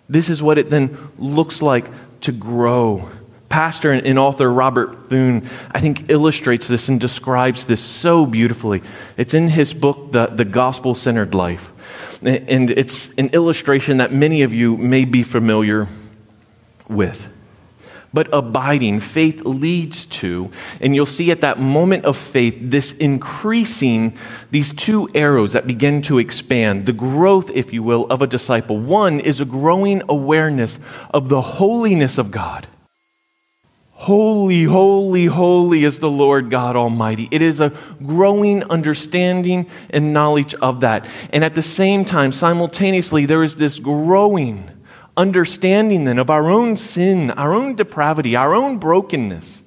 This 0.08 0.30
is 0.30 0.42
what 0.42 0.58
it 0.58 0.70
then 0.70 0.98
looks 1.18 1.62
like 1.62 1.88
to 2.22 2.32
grow. 2.32 3.10
Pastor 3.54 3.92
and 3.92 4.18
author 4.18 4.52
Robert 4.52 5.10
Thune, 5.10 5.48
I 5.70 5.80
think, 5.80 6.10
illustrates 6.10 6.68
this 6.68 6.90
and 6.90 7.00
describes 7.00 7.68
this 7.68 7.82
so 7.82 8.26
beautifully. 8.26 8.82
It's 9.16 9.36
in 9.36 9.48
his 9.48 9.76
book, 9.76 10.12
The, 10.12 10.26
the 10.26 10.44
Gospel 10.44 10.96
Centered 10.96 11.36
Life. 11.36 11.70
And 12.24 12.72
it's 12.72 13.14
an 13.14 13.30
illustration 13.30 13.98
that 13.98 14.12
many 14.12 14.42
of 14.42 14.54
you 14.56 14.76
may 14.76 15.06
be 15.06 15.22
familiar 15.22 15.88
with 16.88 17.30
but 18.12 18.28
abiding. 18.32 19.00
Faith 19.00 19.42
leads 19.42 20.06
to, 20.06 20.52
and 20.80 20.96
you'll 20.96 21.06
see 21.06 21.32
at 21.32 21.42
that 21.42 21.60
moment 21.60 22.06
of 22.06 22.16
faith, 22.16 22.56
this 22.60 22.94
increasing, 22.94 24.16
these 24.52 24.72
two 24.72 25.10
arrows 25.16 25.54
that 25.54 25.66
begin 25.66 26.02
to 26.04 26.20
expand, 26.20 26.86
the 26.86 26.94
growth, 26.94 27.50
if 27.52 27.74
you 27.74 27.82
will, 27.82 28.06
of 28.12 28.22
a 28.22 28.28
disciple. 28.28 28.78
One 28.78 29.20
is 29.20 29.42
a 29.42 29.46
growing 29.46 30.04
awareness 30.10 30.78
of 31.12 31.30
the 31.30 31.42
holiness 31.42 32.20
of 32.20 32.30
God. 32.30 32.68
Holy, 33.96 34.64
holy, 34.64 35.26
holy 35.26 35.84
is 35.84 36.00
the 36.00 36.10
Lord 36.10 36.50
God 36.50 36.76
Almighty. 36.76 37.30
It 37.32 37.42
is 37.42 37.60
a 37.60 37.72
growing 38.06 38.64
understanding 38.66 39.68
and 39.92 40.14
knowledge 40.14 40.54
of 40.56 40.82
that. 40.82 41.08
And 41.32 41.44
at 41.44 41.56
the 41.56 41.62
same 41.62 42.04
time, 42.04 42.32
simultaneously, 42.32 43.26
there 43.26 43.44
is 43.44 43.56
this 43.56 43.80
growing 43.80 44.70
understanding 45.16 46.06
then 46.06 46.20
of 46.20 46.30
our 46.30 46.50
own 46.50 46.76
sin, 46.76 47.32
our 47.32 47.54
own 47.54 47.76
depravity, 47.76 48.36
our 48.36 48.54
own 48.54 48.78
brokenness. 48.78 49.63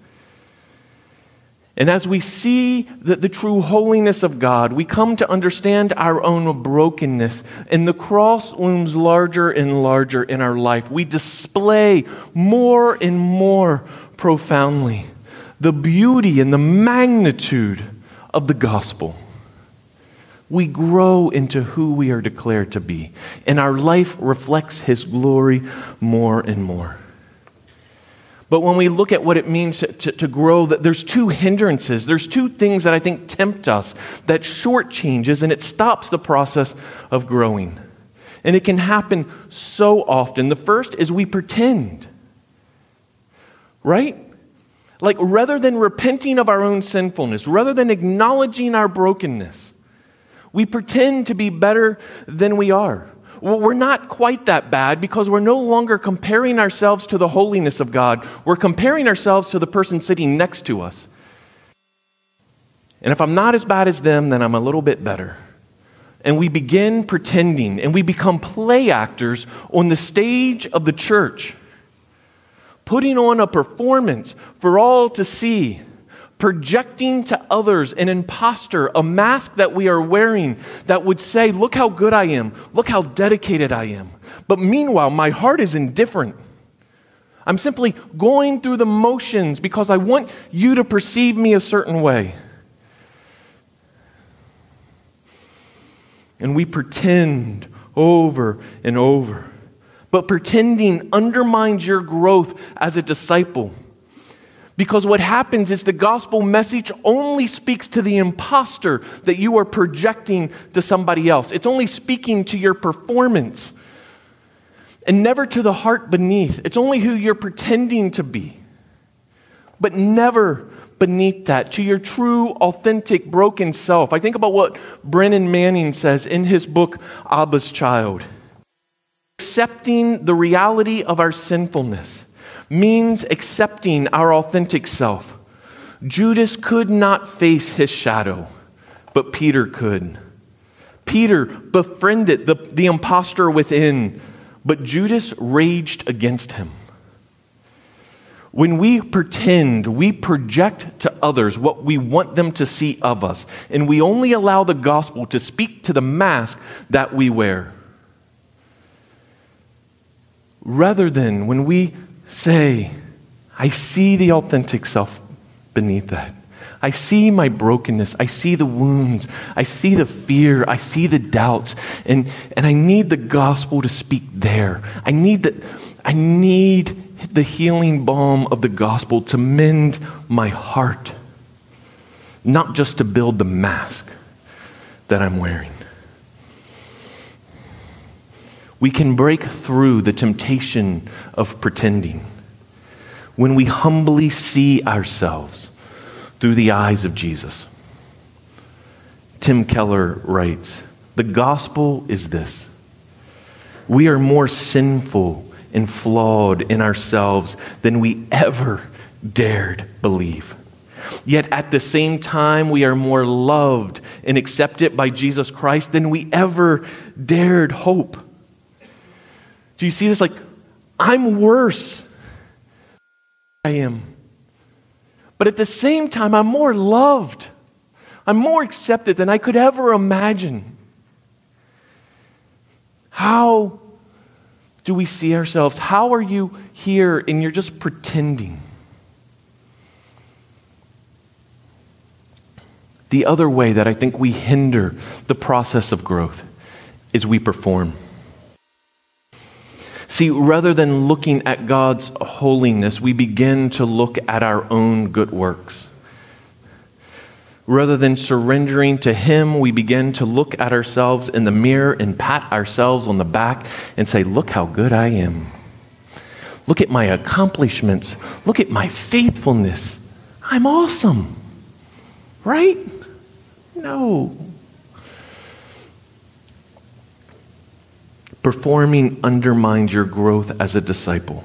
And 1.76 1.90
as 1.90 2.08
we 2.08 2.20
see 2.20 2.82
the, 2.82 3.16
the 3.16 3.28
true 3.28 3.60
holiness 3.60 4.22
of 4.22 4.38
God, 4.38 4.72
we 4.72 4.84
come 4.84 5.16
to 5.18 5.30
understand 5.30 5.92
our 5.96 6.22
own 6.22 6.62
brokenness. 6.62 7.42
And 7.68 7.86
the 7.86 7.92
cross 7.92 8.52
looms 8.54 8.96
larger 8.96 9.50
and 9.50 9.82
larger 9.82 10.22
in 10.22 10.40
our 10.40 10.56
life. 10.56 10.90
We 10.90 11.04
display 11.04 12.04
more 12.32 12.96
and 13.00 13.18
more 13.18 13.84
profoundly 14.16 15.06
the 15.60 15.72
beauty 15.72 16.40
and 16.40 16.52
the 16.52 16.58
magnitude 16.58 17.82
of 18.32 18.46
the 18.46 18.54
gospel 18.54 19.16
we 20.48 20.66
grow 20.66 21.28
into 21.28 21.62
who 21.62 21.94
we 21.94 22.10
are 22.10 22.20
declared 22.20 22.72
to 22.72 22.80
be, 22.80 23.12
and 23.46 23.58
our 23.58 23.76
life 23.76 24.16
reflects 24.20 24.80
His 24.80 25.04
glory 25.04 25.62
more 26.00 26.40
and 26.40 26.62
more. 26.62 26.98
But 28.48 28.60
when 28.60 28.76
we 28.76 28.88
look 28.88 29.10
at 29.10 29.24
what 29.24 29.36
it 29.36 29.48
means 29.48 29.80
to, 29.80 29.92
to, 29.92 30.12
to, 30.12 30.28
grow, 30.28 30.66
there's 30.66 31.02
two 31.02 31.28
hindrances. 31.28 32.06
There's 32.06 32.28
two 32.28 32.48
things 32.48 32.84
that 32.84 32.94
I 32.94 33.00
think 33.00 33.28
tempt 33.28 33.66
us 33.66 33.94
that 34.26 34.42
shortchanges 34.42 35.42
and 35.42 35.52
it 35.52 35.62
stops 35.62 36.10
the 36.10 36.18
process 36.18 36.74
of 37.10 37.26
growing. 37.26 37.80
And 38.44 38.54
it 38.54 38.62
can 38.62 38.78
happen 38.78 39.28
so 39.48 40.02
often. 40.02 40.48
The 40.48 40.56
first 40.56 40.94
is 40.94 41.10
we 41.10 41.26
pretend, 41.26 42.06
right? 43.82 44.16
Like 45.00 45.16
rather 45.18 45.58
than 45.58 45.76
repenting 45.76 46.38
of 46.38 46.48
our 46.48 46.62
own 46.62 46.82
sinfulness, 46.82 47.48
rather 47.48 47.74
than 47.74 47.90
acknowledging 47.90 48.76
our 48.76 48.86
brokenness, 48.86 49.74
we 50.52 50.64
pretend 50.64 51.26
to 51.26 51.34
be 51.34 51.50
better 51.50 51.98
than 52.28 52.56
we 52.56 52.70
are. 52.70 53.10
Well, 53.40 53.60
we're 53.60 53.74
not 53.74 54.08
quite 54.08 54.46
that 54.46 54.70
bad 54.70 55.00
because 55.00 55.28
we're 55.28 55.40
no 55.40 55.58
longer 55.58 55.98
comparing 55.98 56.58
ourselves 56.58 57.06
to 57.08 57.18
the 57.18 57.28
holiness 57.28 57.80
of 57.80 57.92
God. 57.92 58.26
We're 58.44 58.56
comparing 58.56 59.08
ourselves 59.08 59.50
to 59.50 59.58
the 59.58 59.66
person 59.66 60.00
sitting 60.00 60.36
next 60.36 60.66
to 60.66 60.80
us. 60.80 61.08
And 63.02 63.12
if 63.12 63.20
I'm 63.20 63.34
not 63.34 63.54
as 63.54 63.64
bad 63.64 63.88
as 63.88 64.00
them, 64.00 64.30
then 64.30 64.42
I'm 64.42 64.54
a 64.54 64.60
little 64.60 64.82
bit 64.82 65.04
better. 65.04 65.36
And 66.24 66.38
we 66.38 66.48
begin 66.48 67.04
pretending 67.04 67.80
and 67.80 67.94
we 67.94 68.02
become 68.02 68.38
play 68.38 68.90
actors 68.90 69.46
on 69.70 69.88
the 69.88 69.96
stage 69.96 70.66
of 70.68 70.84
the 70.84 70.92
church, 70.92 71.54
putting 72.84 73.18
on 73.18 73.38
a 73.38 73.46
performance 73.46 74.34
for 74.58 74.78
all 74.78 75.10
to 75.10 75.24
see 75.24 75.80
projecting 76.38 77.24
to 77.24 77.46
others 77.50 77.92
an 77.92 78.08
impostor, 78.08 78.90
a 78.94 79.02
mask 79.02 79.54
that 79.56 79.72
we 79.72 79.88
are 79.88 80.00
wearing 80.00 80.56
that 80.86 81.04
would 81.04 81.20
say, 81.20 81.52
Look 81.52 81.74
how 81.74 81.88
good 81.88 82.12
I 82.12 82.24
am, 82.24 82.52
look 82.72 82.88
how 82.88 83.02
dedicated 83.02 83.72
I 83.72 83.84
am. 83.84 84.10
But 84.48 84.58
meanwhile, 84.58 85.10
my 85.10 85.30
heart 85.30 85.60
is 85.60 85.74
indifferent. 85.74 86.36
I'm 87.46 87.58
simply 87.58 87.94
going 88.16 88.60
through 88.60 88.78
the 88.78 88.86
motions 88.86 89.60
because 89.60 89.88
I 89.88 89.98
want 89.98 90.30
you 90.50 90.74
to 90.76 90.84
perceive 90.84 91.36
me 91.36 91.54
a 91.54 91.60
certain 91.60 92.02
way. 92.02 92.34
And 96.40 96.56
we 96.56 96.64
pretend 96.64 97.72
over 97.94 98.58
and 98.82 98.98
over. 98.98 99.44
But 100.10 100.28
pretending 100.28 101.08
undermines 101.12 101.86
your 101.86 102.00
growth 102.00 102.58
as 102.76 102.96
a 102.96 103.02
disciple. 103.02 103.72
Because 104.76 105.06
what 105.06 105.20
happens 105.20 105.70
is 105.70 105.84
the 105.84 105.92
gospel 105.92 106.42
message 106.42 106.92
only 107.02 107.46
speaks 107.46 107.86
to 107.88 108.02
the 108.02 108.18
impostor 108.18 109.02
that 109.24 109.38
you 109.38 109.56
are 109.56 109.64
projecting 109.64 110.50
to 110.74 110.82
somebody 110.82 111.30
else. 111.30 111.50
It's 111.50 111.66
only 111.66 111.86
speaking 111.86 112.44
to 112.46 112.58
your 112.58 112.74
performance 112.74 113.72
and 115.06 115.22
never 115.22 115.46
to 115.46 115.62
the 115.62 115.72
heart 115.72 116.10
beneath. 116.10 116.60
It's 116.64 116.76
only 116.76 116.98
who 116.98 117.14
you're 117.14 117.34
pretending 117.34 118.10
to 118.12 118.22
be, 118.22 118.58
but 119.80 119.94
never 119.94 120.68
beneath 120.98 121.46
that, 121.46 121.72
to 121.72 121.82
your 121.82 121.98
true, 121.98 122.50
authentic, 122.50 123.30
broken 123.30 123.72
self. 123.72 124.12
I 124.12 124.18
think 124.18 124.36
about 124.36 124.52
what 124.52 124.76
Brennan 125.04 125.50
Manning 125.50 125.92
says 125.92 126.26
in 126.26 126.44
his 126.44 126.66
book, 126.66 126.98
Abba's 127.30 127.70
Child. 127.70 128.24
Accepting 129.38 130.24
the 130.24 130.34
reality 130.34 131.02
of 131.02 131.20
our 131.20 131.32
sinfulness 131.32 132.25
means 132.68 133.24
accepting 133.24 134.08
our 134.08 134.34
authentic 134.34 134.86
self. 134.86 135.36
Judas 136.06 136.56
could 136.56 136.90
not 136.90 137.28
face 137.28 137.70
his 137.70 137.90
shadow, 137.90 138.46
but 139.14 139.32
Peter 139.32 139.66
could. 139.66 140.18
Peter 141.04 141.46
befriended 141.46 142.46
the, 142.46 142.54
the 142.54 142.86
impostor 142.86 143.50
within, 143.50 144.20
but 144.64 144.82
Judas 144.82 145.32
raged 145.38 146.08
against 146.08 146.52
him. 146.52 146.72
When 148.50 148.78
we 148.78 149.00
pretend, 149.02 149.86
we 149.86 150.12
project 150.12 151.00
to 151.00 151.14
others 151.22 151.58
what 151.58 151.84
we 151.84 151.98
want 151.98 152.34
them 152.34 152.52
to 152.52 152.66
see 152.66 152.98
of 153.02 153.22
us, 153.22 153.46
and 153.70 153.86
we 153.86 154.00
only 154.00 154.32
allow 154.32 154.64
the 154.64 154.74
gospel 154.74 155.26
to 155.26 155.38
speak 155.38 155.82
to 155.84 155.92
the 155.92 156.00
mask 156.00 156.58
that 156.90 157.14
we 157.14 157.30
wear. 157.30 157.72
Rather 160.62 161.08
than 161.10 161.46
when 161.46 161.64
we 161.64 161.92
say, 162.26 162.90
I 163.58 163.70
see 163.70 164.16
the 164.16 164.32
authentic 164.32 164.86
self 164.86 165.20
beneath 165.72 166.08
that. 166.08 166.32
I 166.82 166.90
see 166.90 167.30
my 167.30 167.48
brokenness. 167.48 168.14
I 168.20 168.26
see 168.26 168.54
the 168.54 168.66
wounds. 168.66 169.26
I 169.56 169.62
see 169.62 169.94
the 169.94 170.04
fear. 170.04 170.64
I 170.68 170.76
see 170.76 171.06
the 171.06 171.18
doubts. 171.18 171.74
And, 172.04 172.30
and 172.56 172.66
I 172.66 172.72
need 172.72 173.10
the 173.10 173.16
gospel 173.16 173.82
to 173.82 173.88
speak 173.88 174.22
there. 174.32 174.82
I 175.04 175.10
need, 175.10 175.42
the, 175.42 175.64
I 176.04 176.12
need 176.12 176.88
the 177.32 177.42
healing 177.42 178.04
balm 178.04 178.46
of 178.48 178.60
the 178.60 178.68
gospel 178.68 179.22
to 179.22 179.38
mend 179.38 179.98
my 180.28 180.48
heart, 180.48 181.12
not 182.44 182.74
just 182.74 182.98
to 182.98 183.04
build 183.04 183.38
the 183.38 183.44
mask 183.44 184.10
that 185.08 185.22
I'm 185.22 185.38
wearing. 185.38 185.72
We 188.78 188.90
can 188.90 189.16
break 189.16 189.42
through 189.42 190.02
the 190.02 190.12
temptation 190.12 191.08
of 191.34 191.60
pretending 191.60 192.26
when 193.36 193.54
we 193.54 193.64
humbly 193.66 194.30
see 194.30 194.82
ourselves 194.82 195.70
through 196.40 196.54
the 196.54 196.70
eyes 196.70 197.04
of 197.04 197.14
Jesus. 197.14 197.68
Tim 199.40 199.64
Keller 199.64 200.20
writes 200.24 200.84
The 201.14 201.22
gospel 201.22 202.04
is 202.08 202.30
this 202.30 202.68
we 203.88 204.08
are 204.08 204.18
more 204.18 204.48
sinful 204.48 205.46
and 205.72 205.88
flawed 205.88 206.62
in 206.62 206.82
ourselves 206.82 207.56
than 207.82 208.00
we 208.00 208.26
ever 208.32 208.82
dared 209.32 209.86
believe. 210.02 210.54
Yet 211.24 211.52
at 211.52 211.70
the 211.70 211.78
same 211.78 212.18
time, 212.18 212.70
we 212.70 212.84
are 212.84 212.96
more 212.96 213.24
loved 213.24 214.00
and 214.24 214.36
accepted 214.36 214.96
by 214.96 215.10
Jesus 215.10 215.50
Christ 215.50 215.92
than 215.92 216.10
we 216.10 216.28
ever 216.32 216.84
dared 217.22 217.70
hope. 217.70 218.16
Do 219.76 219.86
you 219.86 219.90
see 219.90 220.08
this? 220.08 220.20
Like, 220.20 220.32
I'm 220.98 221.40
worse. 221.40 222.02
I 223.64 223.70
am. 223.70 224.02
But 225.38 225.48
at 225.48 225.56
the 225.56 225.66
same 225.66 226.08
time, 226.08 226.34
I'm 226.34 226.46
more 226.46 226.74
loved. 226.74 227.48
I'm 228.26 228.36
more 228.36 228.62
accepted 228.62 229.16
than 229.16 229.28
I 229.28 229.38
could 229.38 229.56
ever 229.56 229.92
imagine. 229.92 230.76
How 233.10 233.80
do 234.84 234.94
we 234.94 235.04
see 235.04 235.34
ourselves? 235.34 235.78
How 235.78 236.14
are 236.14 236.22
you 236.22 236.56
here 236.72 237.22
and 237.26 237.42
you're 237.42 237.50
just 237.50 237.78
pretending? 237.78 238.60
The 243.10 243.26
other 243.26 243.48
way 243.48 243.72
that 243.72 243.86
I 243.86 243.94
think 243.94 244.18
we 244.18 244.32
hinder 244.32 244.94
the 245.26 245.34
process 245.34 245.92
of 245.92 246.04
growth 246.04 246.42
is 247.12 247.26
we 247.26 247.38
perform. 247.38 247.92
See, 250.08 250.30
rather 250.30 250.72
than 250.72 251.06
looking 251.08 251.46
at 251.46 251.66
God's 251.66 252.12
holiness, 252.20 253.00
we 253.00 253.12
begin 253.12 253.70
to 253.70 253.84
look 253.84 254.18
at 254.28 254.42
our 254.42 254.70
own 254.70 255.10
good 255.10 255.30
works. 255.30 255.88
Rather 257.66 257.96
than 257.96 258.14
surrendering 258.14 258.98
to 258.98 259.12
Him, 259.12 259.58
we 259.58 259.72
begin 259.72 260.12
to 260.14 260.24
look 260.24 260.58
at 260.60 260.72
ourselves 260.72 261.28
in 261.28 261.44
the 261.44 261.50
mirror 261.50 261.92
and 261.92 262.16
pat 262.16 262.50
ourselves 262.52 263.08
on 263.08 263.16
the 263.16 263.24
back 263.24 263.66
and 263.96 264.06
say, 264.06 264.22
Look 264.22 264.50
how 264.50 264.66
good 264.66 264.92
I 264.92 265.08
am. 265.08 265.46
Look 266.68 266.80
at 266.80 266.88
my 266.88 267.06
accomplishments. 267.06 268.16
Look 268.44 268.60
at 268.60 268.70
my 268.70 268.88
faithfulness. 268.88 269.98
I'm 270.42 270.66
awesome. 270.66 271.34
Right? 272.44 272.78
No. 273.74 274.36
Performing 278.46 279.18
undermines 279.24 279.92
your 279.92 280.04
growth 280.04 280.60
as 280.60 280.76
a 280.76 280.80
disciple 280.80 281.42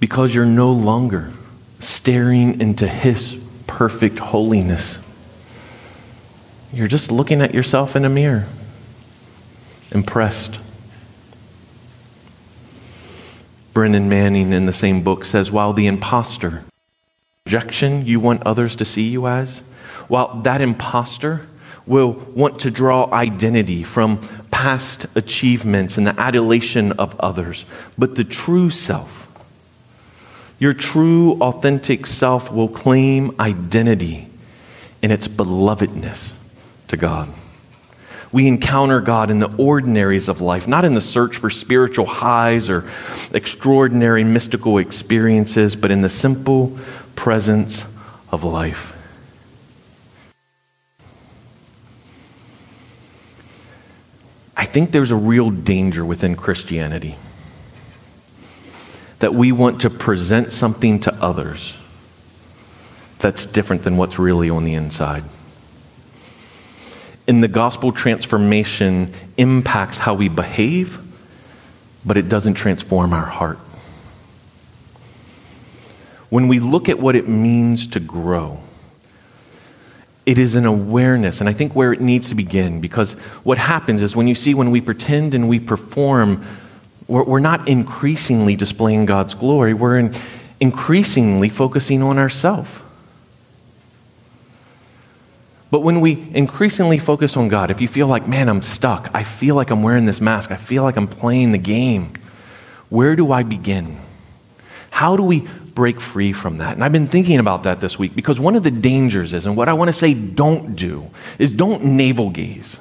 because 0.00 0.34
you're 0.34 0.44
no 0.44 0.72
longer 0.72 1.30
staring 1.78 2.60
into 2.60 2.88
His 2.88 3.38
perfect 3.68 4.18
holiness. 4.18 4.98
You're 6.72 6.88
just 6.88 7.12
looking 7.12 7.40
at 7.42 7.54
yourself 7.54 7.94
in 7.94 8.04
a 8.04 8.08
mirror, 8.08 8.48
impressed. 9.92 10.58
Brennan 13.72 14.08
Manning 14.08 14.52
in 14.52 14.66
the 14.66 14.72
same 14.72 15.04
book 15.04 15.24
says 15.24 15.52
while 15.52 15.72
the 15.72 15.86
impostor, 15.86 16.64
projection 17.44 18.04
you 18.04 18.18
want 18.18 18.42
others 18.44 18.74
to 18.74 18.84
see 18.84 19.10
you 19.10 19.28
as, 19.28 19.60
while 20.08 20.40
that 20.40 20.60
impostor 20.60 21.46
will 21.86 22.12
want 22.12 22.60
to 22.60 22.70
draw 22.70 23.12
identity 23.12 23.82
from 23.82 24.20
past 24.60 25.06
achievements 25.14 25.96
and 25.96 26.06
the 26.06 26.20
adulation 26.20 26.92
of 26.92 27.18
others, 27.18 27.64
but 27.96 28.14
the 28.14 28.24
true 28.24 28.70
self 28.70 29.20
your 30.60 30.74
true, 30.74 31.40
authentic 31.40 32.06
self 32.06 32.52
will 32.52 32.68
claim 32.68 33.34
identity 33.40 34.28
in 35.00 35.10
its 35.10 35.26
belovedness 35.26 36.32
to 36.88 36.98
God. 36.98 37.30
We 38.30 38.46
encounter 38.46 39.00
God 39.00 39.30
in 39.30 39.38
the 39.38 39.52
ordinaries 39.56 40.28
of 40.28 40.42
life, 40.42 40.68
not 40.68 40.84
in 40.84 40.92
the 40.92 41.00
search 41.00 41.38
for 41.38 41.48
spiritual 41.48 42.04
highs 42.04 42.68
or 42.68 42.88
extraordinary 43.32 44.22
mystical 44.22 44.76
experiences, 44.76 45.74
but 45.74 45.90
in 45.90 46.02
the 46.02 46.10
simple 46.10 46.78
presence 47.16 47.86
of 48.30 48.44
life. 48.44 48.94
I 54.60 54.66
think 54.66 54.90
there's 54.90 55.10
a 55.10 55.16
real 55.16 55.50
danger 55.50 56.04
within 56.04 56.36
Christianity 56.36 57.16
that 59.20 59.32
we 59.32 59.52
want 59.52 59.80
to 59.80 59.88
present 59.88 60.52
something 60.52 61.00
to 61.00 61.14
others 61.14 61.74
that's 63.20 63.46
different 63.46 63.84
than 63.84 63.96
what's 63.96 64.18
really 64.18 64.50
on 64.50 64.64
the 64.64 64.74
inside. 64.74 65.24
And 67.26 67.42
the 67.42 67.48
gospel 67.48 67.90
transformation 67.90 69.14
impacts 69.38 69.96
how 69.96 70.12
we 70.12 70.28
behave, 70.28 70.98
but 72.04 72.18
it 72.18 72.28
doesn't 72.28 72.52
transform 72.52 73.14
our 73.14 73.24
heart. 73.24 73.56
When 76.28 76.48
we 76.48 76.60
look 76.60 76.90
at 76.90 76.98
what 76.98 77.16
it 77.16 77.26
means 77.26 77.86
to 77.86 77.98
grow, 77.98 78.60
it 80.26 80.38
is 80.38 80.54
an 80.54 80.66
awareness, 80.66 81.40
and 81.40 81.48
I 81.48 81.52
think 81.52 81.74
where 81.74 81.92
it 81.92 82.00
needs 82.00 82.28
to 82.28 82.34
begin, 82.34 82.80
because 82.80 83.14
what 83.42 83.58
happens 83.58 84.02
is 84.02 84.14
when 84.14 84.28
you 84.28 84.34
see 84.34 84.54
when 84.54 84.70
we 84.70 84.80
pretend 84.80 85.34
and 85.34 85.48
we 85.48 85.58
perform, 85.58 86.44
we're, 87.08 87.24
we're 87.24 87.40
not 87.40 87.66
increasingly 87.68 88.54
displaying 88.54 89.06
God's 89.06 89.34
glory, 89.34 89.74
we're 89.74 89.98
in, 89.98 90.14
increasingly 90.60 91.48
focusing 91.48 92.02
on 92.02 92.18
ourselves. 92.18 92.70
But 95.70 95.80
when 95.80 96.00
we 96.00 96.28
increasingly 96.34 96.98
focus 96.98 97.36
on 97.36 97.48
God, 97.48 97.70
if 97.70 97.80
you 97.80 97.88
feel 97.88 98.08
like, 98.08 98.26
man, 98.26 98.48
I'm 98.48 98.60
stuck, 98.60 99.08
I 99.14 99.22
feel 99.22 99.54
like 99.54 99.70
I'm 99.70 99.82
wearing 99.82 100.04
this 100.04 100.20
mask, 100.20 100.50
I 100.50 100.56
feel 100.56 100.82
like 100.82 100.96
I'm 100.96 101.08
playing 101.08 101.52
the 101.52 101.58
game, 101.58 102.12
where 102.88 103.14
do 103.14 103.32
I 103.32 103.44
begin? 103.44 103.98
How 104.90 105.16
do 105.16 105.22
we 105.22 105.48
break 105.80 105.98
free 105.98 106.30
from 106.30 106.58
that? 106.58 106.74
And 106.74 106.84
I've 106.84 106.92
been 106.92 107.08
thinking 107.08 107.38
about 107.38 107.62
that 107.62 107.80
this 107.80 107.98
week 107.98 108.14
because 108.14 108.38
one 108.38 108.54
of 108.54 108.62
the 108.62 108.70
dangers 108.70 109.32
is, 109.32 109.46
and 109.46 109.56
what 109.56 109.66
I 109.66 109.72
want 109.72 109.88
to 109.88 109.94
say 109.94 110.12
don't 110.12 110.76
do, 110.76 111.08
is 111.38 111.54
don't 111.54 111.82
navel 111.96 112.28
gaze. 112.28 112.78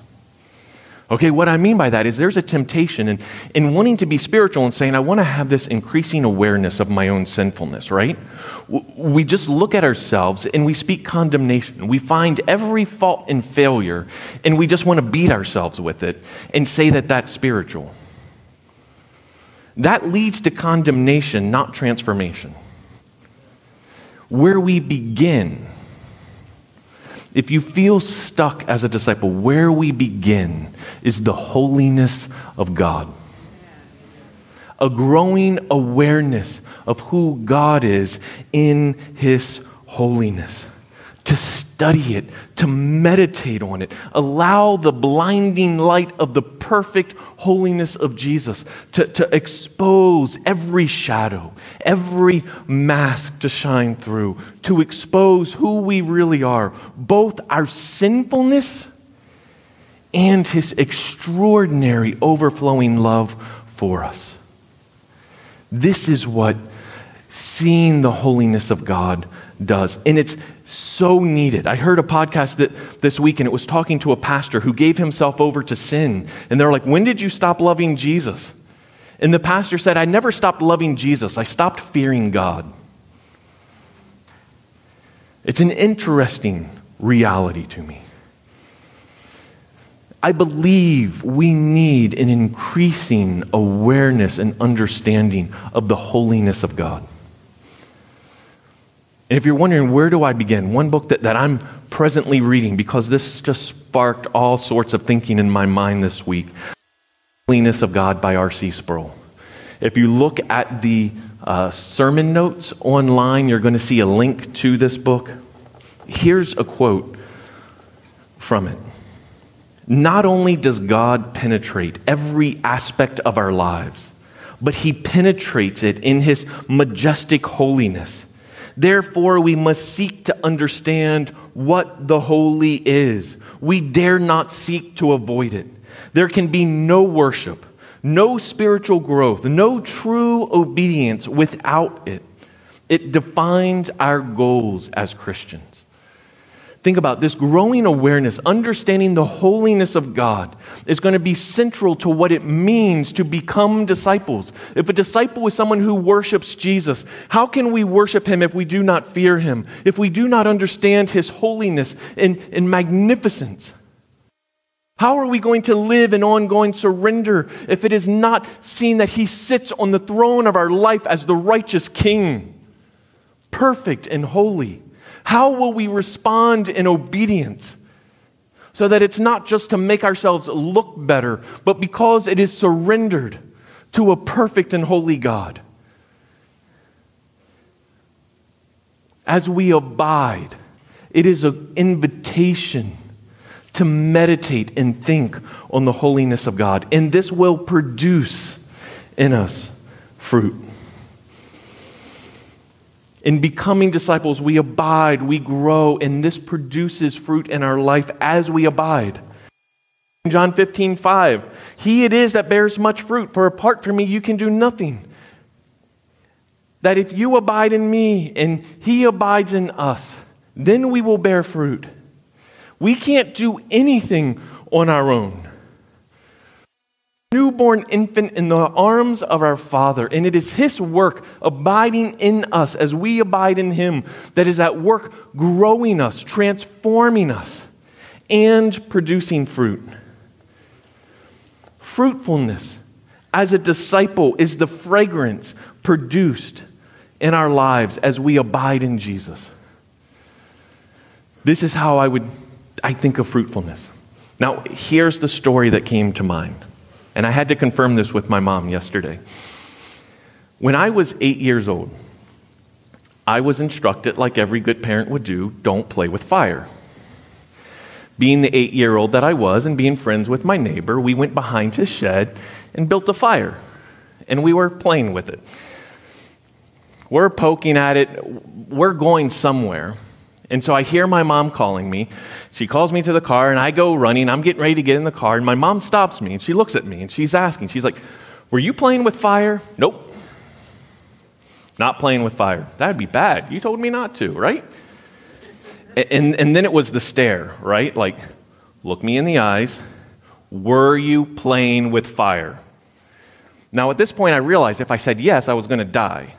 Okay, 1.09 1.31
what 1.31 1.47
I 1.47 1.55
mean 1.55 1.77
by 1.77 1.89
that 1.91 2.05
is 2.05 2.17
there's 2.17 2.35
a 2.35 2.41
temptation 2.41 3.07
in, 3.07 3.19
in 3.55 3.73
wanting 3.73 3.95
to 3.97 4.05
be 4.05 4.17
spiritual 4.17 4.65
and 4.65 4.73
saying, 4.73 4.95
I 4.95 4.99
want 4.99 5.19
to 5.19 5.23
have 5.23 5.49
this 5.49 5.65
increasing 5.65 6.25
awareness 6.25 6.81
of 6.81 6.89
my 6.89 7.07
own 7.07 7.25
sinfulness, 7.25 7.89
right? 7.89 8.19
We 8.67 9.23
just 9.23 9.47
look 9.47 9.73
at 9.73 9.85
ourselves 9.85 10.45
and 10.45 10.65
we 10.65 10.73
speak 10.73 11.05
condemnation. 11.05 11.87
We 11.87 11.99
find 11.99 12.41
every 12.49 12.83
fault 12.83 13.27
and 13.29 13.45
failure 13.45 14.07
and 14.43 14.57
we 14.57 14.67
just 14.67 14.85
want 14.85 14.97
to 14.97 15.05
beat 15.05 15.31
ourselves 15.31 15.79
with 15.79 16.03
it 16.03 16.21
and 16.53 16.67
say 16.67 16.89
that 16.89 17.07
that's 17.07 17.31
spiritual. 17.31 17.95
That 19.77 20.05
leads 20.05 20.41
to 20.41 20.51
condemnation, 20.51 21.49
not 21.49 21.73
transformation. 21.73 22.55
Where 24.29 24.59
we 24.59 24.79
begin 24.79 25.67
if 27.33 27.51
you 27.51 27.61
feel 27.61 27.99
stuck 27.99 28.67
as 28.67 28.83
a 28.83 28.89
disciple, 28.89 29.29
where 29.29 29.71
we 29.71 29.91
begin 29.91 30.73
is 31.03 31.21
the 31.21 31.33
holiness 31.33 32.27
of 32.57 32.73
God. 32.73 33.13
A 34.79 34.89
growing 34.89 35.59
awareness 35.69 36.61
of 36.87 36.99
who 37.01 37.39
God 37.45 37.83
is 37.83 38.19
in 38.51 38.95
His 39.15 39.61
holiness 39.85 40.67
to 41.29 41.35
study 41.35 42.15
it, 42.15 42.25
to 42.55 42.65
meditate 42.65 43.61
on 43.61 43.83
it. 43.83 43.91
Allow 44.13 44.77
the 44.77 44.91
blinding 44.91 45.77
light 45.77 46.11
of 46.19 46.33
the 46.33 46.41
perfect 46.41 47.13
holiness 47.37 47.95
of 47.95 48.15
Jesus 48.15 48.65
to, 48.93 49.05
to 49.09 49.35
expose 49.35 50.39
every 50.43 50.87
shadow, 50.87 51.53
every 51.81 52.43
mask 52.65 53.41
to 53.41 53.47
shine 53.47 53.95
through, 53.95 54.39
to 54.63 54.81
expose 54.81 55.53
who 55.53 55.81
we 55.81 56.01
really 56.01 56.41
are, 56.41 56.73
both 56.97 57.39
our 57.47 57.67
sinfulness 57.67 58.89
and 60.11 60.47
his 60.47 60.71
extraordinary 60.79 62.17
overflowing 62.23 62.97
love 62.97 63.33
for 63.67 64.03
us. 64.03 64.39
This 65.71 66.09
is 66.09 66.25
what 66.25 66.57
seeing 67.29 68.01
the 68.01 68.11
holiness 68.11 68.71
of 68.71 68.83
God 68.83 69.27
does. 69.63 69.99
And 70.07 70.17
it's 70.17 70.35
so 70.69 71.19
needed. 71.19 71.65
I 71.65 71.75
heard 71.75 71.97
a 71.97 72.03
podcast 72.03 72.57
that, 72.57 73.01
this 73.01 73.19
week 73.19 73.39
and 73.39 73.47
it 73.47 73.51
was 73.51 73.65
talking 73.65 73.97
to 73.99 74.11
a 74.11 74.15
pastor 74.15 74.59
who 74.59 74.73
gave 74.73 74.97
himself 74.97 75.41
over 75.41 75.63
to 75.63 75.75
sin. 75.75 76.27
And 76.49 76.59
they're 76.59 76.71
like, 76.71 76.85
When 76.85 77.03
did 77.03 77.19
you 77.19 77.29
stop 77.29 77.59
loving 77.59 77.95
Jesus? 77.95 78.53
And 79.19 79.33
the 79.33 79.39
pastor 79.39 79.77
said, 79.77 79.97
I 79.97 80.05
never 80.05 80.31
stopped 80.31 80.61
loving 80.61 80.95
Jesus, 80.95 81.37
I 81.37 81.43
stopped 81.43 81.79
fearing 81.79 82.31
God. 82.31 82.71
It's 85.43 85.61
an 85.61 85.71
interesting 85.71 86.69
reality 86.99 87.65
to 87.67 87.81
me. 87.81 88.01
I 90.21 90.33
believe 90.33 91.23
we 91.23 91.53
need 91.53 92.13
an 92.13 92.29
increasing 92.29 93.43
awareness 93.53 94.37
and 94.37 94.59
understanding 94.61 95.53
of 95.73 95.87
the 95.87 95.95
holiness 95.95 96.61
of 96.63 96.75
God. 96.75 97.07
And 99.29 99.37
if 99.37 99.45
you're 99.45 99.55
wondering, 99.55 99.91
where 99.91 100.09
do 100.09 100.23
I 100.23 100.33
begin? 100.33 100.73
One 100.73 100.89
book 100.89 101.09
that, 101.09 101.21
that 101.21 101.35
I'm 101.35 101.59
presently 101.89 102.41
reading, 102.41 102.77
because 102.77 103.09
this 103.09 103.41
just 103.41 103.63
sparked 103.67 104.27
all 104.27 104.57
sorts 104.57 104.93
of 104.93 105.03
thinking 105.03 105.37
in 105.37 105.49
my 105.49 105.65
mind 105.65 106.03
this 106.03 106.25
week, 106.25 106.47
Holiness 107.47 107.81
of 107.81 107.93
God 107.93 108.21
by 108.21 108.35
R.C. 108.35 108.71
Sproul. 108.71 109.13
If 109.81 109.97
you 109.97 110.11
look 110.11 110.39
at 110.49 110.81
the 110.81 111.11
uh, 111.43 111.69
sermon 111.71 112.33
notes 112.33 112.73
online, 112.79 113.49
you're 113.49 113.59
going 113.59 113.73
to 113.73 113.79
see 113.79 113.99
a 113.99 114.05
link 114.05 114.53
to 114.55 114.77
this 114.77 114.97
book. 114.97 115.31
Here's 116.07 116.57
a 116.57 116.63
quote 116.63 117.15
from 118.37 118.67
it. 118.67 118.77
Not 119.87 120.25
only 120.25 120.55
does 120.55 120.79
God 120.79 121.33
penetrate 121.33 121.97
every 122.05 122.59
aspect 122.63 123.19
of 123.21 123.37
our 123.37 123.51
lives, 123.51 124.11
but 124.61 124.75
he 124.75 124.93
penetrates 124.93 125.81
it 125.81 125.99
in 125.99 126.21
his 126.21 126.45
majestic 126.67 127.45
holiness. 127.45 128.25
Therefore, 128.79 129.41
we 129.41 129.55
must 129.57 129.93
seek 129.93 130.23
to 130.25 130.37
understand 130.41 131.31
what 131.53 132.07
the 132.07 132.21
holy 132.21 132.75
is. 132.75 133.35
We 133.59 133.81
dare 133.81 134.19
not 134.19 134.53
seek 134.53 134.95
to 134.97 135.11
avoid 135.11 135.53
it. 135.53 135.67
There 136.13 136.29
can 136.29 136.47
be 136.47 136.63
no 136.63 137.03
worship, 137.03 137.65
no 138.01 138.37
spiritual 138.37 139.01
growth, 139.01 139.43
no 139.43 139.81
true 139.81 140.47
obedience 140.53 141.27
without 141.27 142.07
it. 142.07 142.23
It 142.87 143.11
defines 143.11 143.89
our 143.99 144.21
goals 144.21 144.87
as 144.93 145.13
Christians. 145.13 145.68
Think 146.81 146.95
about 146.95 147.19
this 147.19 147.35
growing 147.35 147.85
awareness, 147.85 148.39
understanding 148.45 149.13
the 149.13 149.25
holiness 149.25 149.95
of 149.95 150.13
God 150.13 150.55
is 150.85 151.01
going 151.01 151.11
to 151.11 151.19
be 151.19 151.33
central 151.33 151.93
to 151.97 152.09
what 152.09 152.31
it 152.31 152.43
means 152.43 153.11
to 153.13 153.25
become 153.25 153.85
disciples. 153.85 154.53
If 154.75 154.87
a 154.87 154.93
disciple 154.93 155.45
is 155.47 155.53
someone 155.53 155.81
who 155.81 155.93
worships 155.93 156.55
Jesus, 156.55 157.03
how 157.27 157.47
can 157.47 157.73
we 157.73 157.83
worship 157.83 158.25
him 158.25 158.41
if 158.41 158.53
we 158.53 158.63
do 158.63 158.81
not 158.81 159.05
fear 159.05 159.39
him, 159.39 159.67
if 159.83 159.97
we 159.97 160.09
do 160.09 160.29
not 160.29 160.47
understand 160.47 161.09
his 161.09 161.27
holiness 161.27 161.97
and, 162.15 162.41
and 162.53 162.71
magnificence? 162.71 163.73
How 164.97 165.17
are 165.17 165.27
we 165.27 165.39
going 165.39 165.63
to 165.63 165.75
live 165.75 166.13
in 166.13 166.23
ongoing 166.23 166.71
surrender 166.71 167.49
if 167.67 167.83
it 167.83 167.91
is 167.91 168.07
not 168.07 168.45
seen 168.61 168.99
that 168.99 169.09
he 169.09 169.25
sits 169.25 169.73
on 169.73 169.91
the 169.91 169.99
throne 169.99 170.47
of 170.47 170.55
our 170.55 170.69
life 170.69 171.05
as 171.07 171.25
the 171.25 171.35
righteous 171.35 171.89
king, 171.89 172.57
perfect 173.51 174.07
and 174.07 174.23
holy? 174.23 174.81
How 175.29 175.51
will 175.51 175.73
we 175.73 175.85
respond 175.85 176.69
in 176.69 176.87
obedience? 176.87 177.77
So 178.73 178.87
that 178.87 179.03
it's 179.03 179.19
not 179.19 179.45
just 179.45 179.69
to 179.69 179.77
make 179.77 180.03
ourselves 180.03 180.47
look 180.47 180.95
better, 180.97 181.43
but 181.63 181.79
because 181.79 182.25
it 182.25 182.39
is 182.39 182.51
surrendered 182.57 183.37
to 183.91 184.11
a 184.11 184.17
perfect 184.17 184.73
and 184.73 184.83
holy 184.83 185.17
God. 185.17 185.61
As 189.27 189.47
we 189.47 189.69
abide, 189.69 190.55
it 191.11 191.27
is 191.27 191.43
an 191.43 191.73
invitation 191.75 192.97
to 193.73 193.85
meditate 193.85 194.79
and 194.79 195.05
think 195.05 195.37
on 195.69 195.85
the 195.85 195.91
holiness 195.91 196.47
of 196.47 196.55
God. 196.55 196.87
And 196.91 197.11
this 197.11 197.31
will 197.31 197.59
produce 197.59 198.57
in 199.15 199.33
us 199.33 199.69
fruit. 200.17 200.55
In 203.21 203.39
becoming 203.39 203.91
disciples, 203.91 204.39
we 204.39 204.57
abide, 204.57 205.21
we 205.21 205.39
grow, 205.39 205.97
and 205.97 206.23
this 206.23 206.37
produces 206.37 207.15
fruit 207.15 207.49
in 207.49 207.63
our 207.63 207.79
life 207.79 208.09
as 208.21 208.49
we 208.49 208.65
abide. 208.65 209.21
John 210.27 210.53
15, 210.53 210.95
5. 210.95 211.57
He 211.77 212.05
it 212.05 212.13
is 212.13 212.33
that 212.33 212.49
bears 212.49 212.79
much 212.79 213.01
fruit, 213.01 213.33
for 213.33 213.45
apart 213.45 213.83
from 213.83 213.97
me 213.97 214.03
you 214.05 214.21
can 214.21 214.37
do 214.37 214.49
nothing. 214.49 215.05
That 216.81 216.97
if 216.97 217.11
you 217.11 217.35
abide 217.35 217.73
in 217.73 217.91
me 217.91 218.31
and 218.35 218.63
he 218.79 219.03
abides 219.03 219.53
in 219.53 219.71
us, 219.71 220.19
then 220.55 220.89
we 220.89 221.01
will 221.01 221.17
bear 221.17 221.43
fruit. 221.43 221.87
We 222.79 222.95
can't 222.95 223.33
do 223.33 223.59
anything 223.69 224.39
on 224.71 224.87
our 224.87 225.11
own 225.11 225.48
newborn 227.31 227.85
infant 227.89 228.31
in 228.31 228.49
the 228.49 228.55
arms 228.55 229.21
of 229.21 229.43
our 229.43 229.55
Father. 229.55 230.07
And 230.07 230.25
it 230.25 230.35
is 230.35 230.53
His 230.53 230.81
work 230.81 231.23
abiding 231.43 232.19
in 232.19 232.45
us 232.51 232.73
as 232.73 232.95
we 232.95 233.19
abide 233.19 233.59
in 233.59 233.69
Him 233.69 234.03
that 234.33 234.47
is 234.47 234.59
at 234.59 234.81
work 234.81 235.35
growing 235.37 236.01
us, 236.01 236.23
transforming 236.23 237.29
us, 237.29 237.67
and 238.31 238.89
producing 238.89 239.45
fruit. 239.45 239.87
Fruitfulness 241.77 242.79
as 243.31 243.53
a 243.53 243.59
disciple 243.59 244.35
is 244.39 244.57
the 244.57 244.65
fragrance 244.65 245.53
produced 245.83 246.63
in 247.19 247.35
our 247.35 247.49
lives 247.51 247.99
as 247.99 248.19
we 248.19 248.37
abide 248.37 248.81
in 248.81 248.97
Jesus. 248.97 249.51
This 251.43 251.61
is 251.61 251.75
how 251.75 251.99
I 251.99 252.07
would 252.07 252.27
I 252.83 252.93
think 252.93 253.19
of 253.19 253.27
fruitfulness. 253.27 253.87
Now, 254.39 254.63
here's 254.71 255.19
the 255.19 255.27
story 255.27 255.69
that 255.69 255.85
came 255.85 256.11
to 256.13 256.23
mind. 256.23 256.65
And 257.15 257.25
I 257.25 257.31
had 257.31 257.47
to 257.49 257.55
confirm 257.55 257.95
this 257.95 258.13
with 258.13 258.29
my 258.29 258.39
mom 258.39 258.69
yesterday. 258.69 259.19
When 260.59 260.75
I 260.75 260.89
was 260.89 261.15
eight 261.21 261.37
years 261.37 261.67
old, 261.67 261.89
I 263.25 263.41
was 263.41 263.59
instructed, 263.59 264.17
like 264.17 264.37
every 264.37 264.59
good 264.59 264.81
parent 264.81 265.09
would 265.09 265.23
do, 265.23 265.51
don't 265.61 265.87
play 265.87 266.07
with 266.07 266.23
fire. 266.23 266.67
Being 268.17 268.41
the 268.41 268.55
eight 268.55 268.73
year 268.73 268.95
old 268.95 269.13
that 269.13 269.23
I 269.23 269.33
was 269.33 269.65
and 269.65 269.77
being 269.77 269.95
friends 269.95 270.27
with 270.27 270.43
my 270.43 270.57
neighbor, 270.57 270.99
we 270.99 271.13
went 271.13 271.33
behind 271.33 271.75
his 271.75 271.89
shed 271.89 272.37
and 272.73 272.89
built 272.89 273.07
a 273.07 273.13
fire. 273.13 273.57
And 274.27 274.43
we 274.43 274.51
were 274.51 274.69
playing 274.69 275.13
with 275.13 275.29
it. 275.29 275.39
We're 277.09 277.29
poking 277.29 277.77
at 277.77 277.97
it, 277.97 278.09
we're 278.69 278.93
going 278.93 279.29
somewhere. 279.29 279.95
And 280.49 280.63
so 280.63 280.73
I 280.73 280.81
hear 280.81 281.05
my 281.05 281.23
mom 281.23 281.51
calling 281.51 281.89
me. 281.89 282.09
She 282.51 282.65
calls 282.65 282.91
me 282.91 283.01
to 283.03 283.13
the 283.13 283.21
car, 283.21 283.51
and 283.51 283.59
I 283.59 283.71
go 283.71 283.93
running. 283.93 284.29
I'm 284.29 284.41
getting 284.41 284.61
ready 284.61 284.75
to 284.75 284.83
get 284.83 284.95
in 284.95 285.03
the 285.03 285.11
car, 285.11 285.37
and 285.37 285.45
my 285.45 285.55
mom 285.55 285.79
stops 285.79 286.21
me, 286.21 286.33
and 286.33 286.41
she 286.41 286.53
looks 286.53 286.75
at 286.75 286.85
me, 286.85 287.01
and 287.01 287.11
she's 287.11 287.35
asking, 287.35 287.67
she's 287.67 287.83
like, 287.83 287.97
Were 288.49 288.59
you 288.59 288.73
playing 288.73 289.03
with 289.03 289.15
fire? 289.15 289.61
Nope. 289.77 290.05
Not 291.77 291.99
playing 291.99 292.23
with 292.23 292.33
fire. 292.33 292.67
That'd 292.77 292.97
be 292.97 293.05
bad. 293.05 293.51
You 293.51 293.59
told 293.59 293.79
me 293.79 293.89
not 293.89 294.15
to, 294.15 294.31
right? 294.31 294.65
And, 295.95 296.35
and 296.35 296.55
then 296.55 296.65
it 296.65 296.73
was 296.73 296.91
the 296.91 296.99
stare, 296.99 297.55
right? 297.61 297.95
Like, 297.95 298.17
look 298.83 299.03
me 299.03 299.17
in 299.17 299.25
the 299.25 299.37
eyes. 299.37 299.81
Were 300.51 300.97
you 300.97 301.25
playing 301.25 301.91
with 301.91 302.07
fire? 302.07 302.59
Now, 303.71 303.91
at 303.91 303.97
this 303.97 304.11
point, 304.11 304.33
I 304.33 304.37
realized 304.37 304.81
if 304.81 304.91
I 304.91 304.97
said 304.97 305.21
yes, 305.21 305.47
I 305.47 305.53
was 305.53 305.67
going 305.67 305.79
to 305.79 305.85
die. 305.85 306.33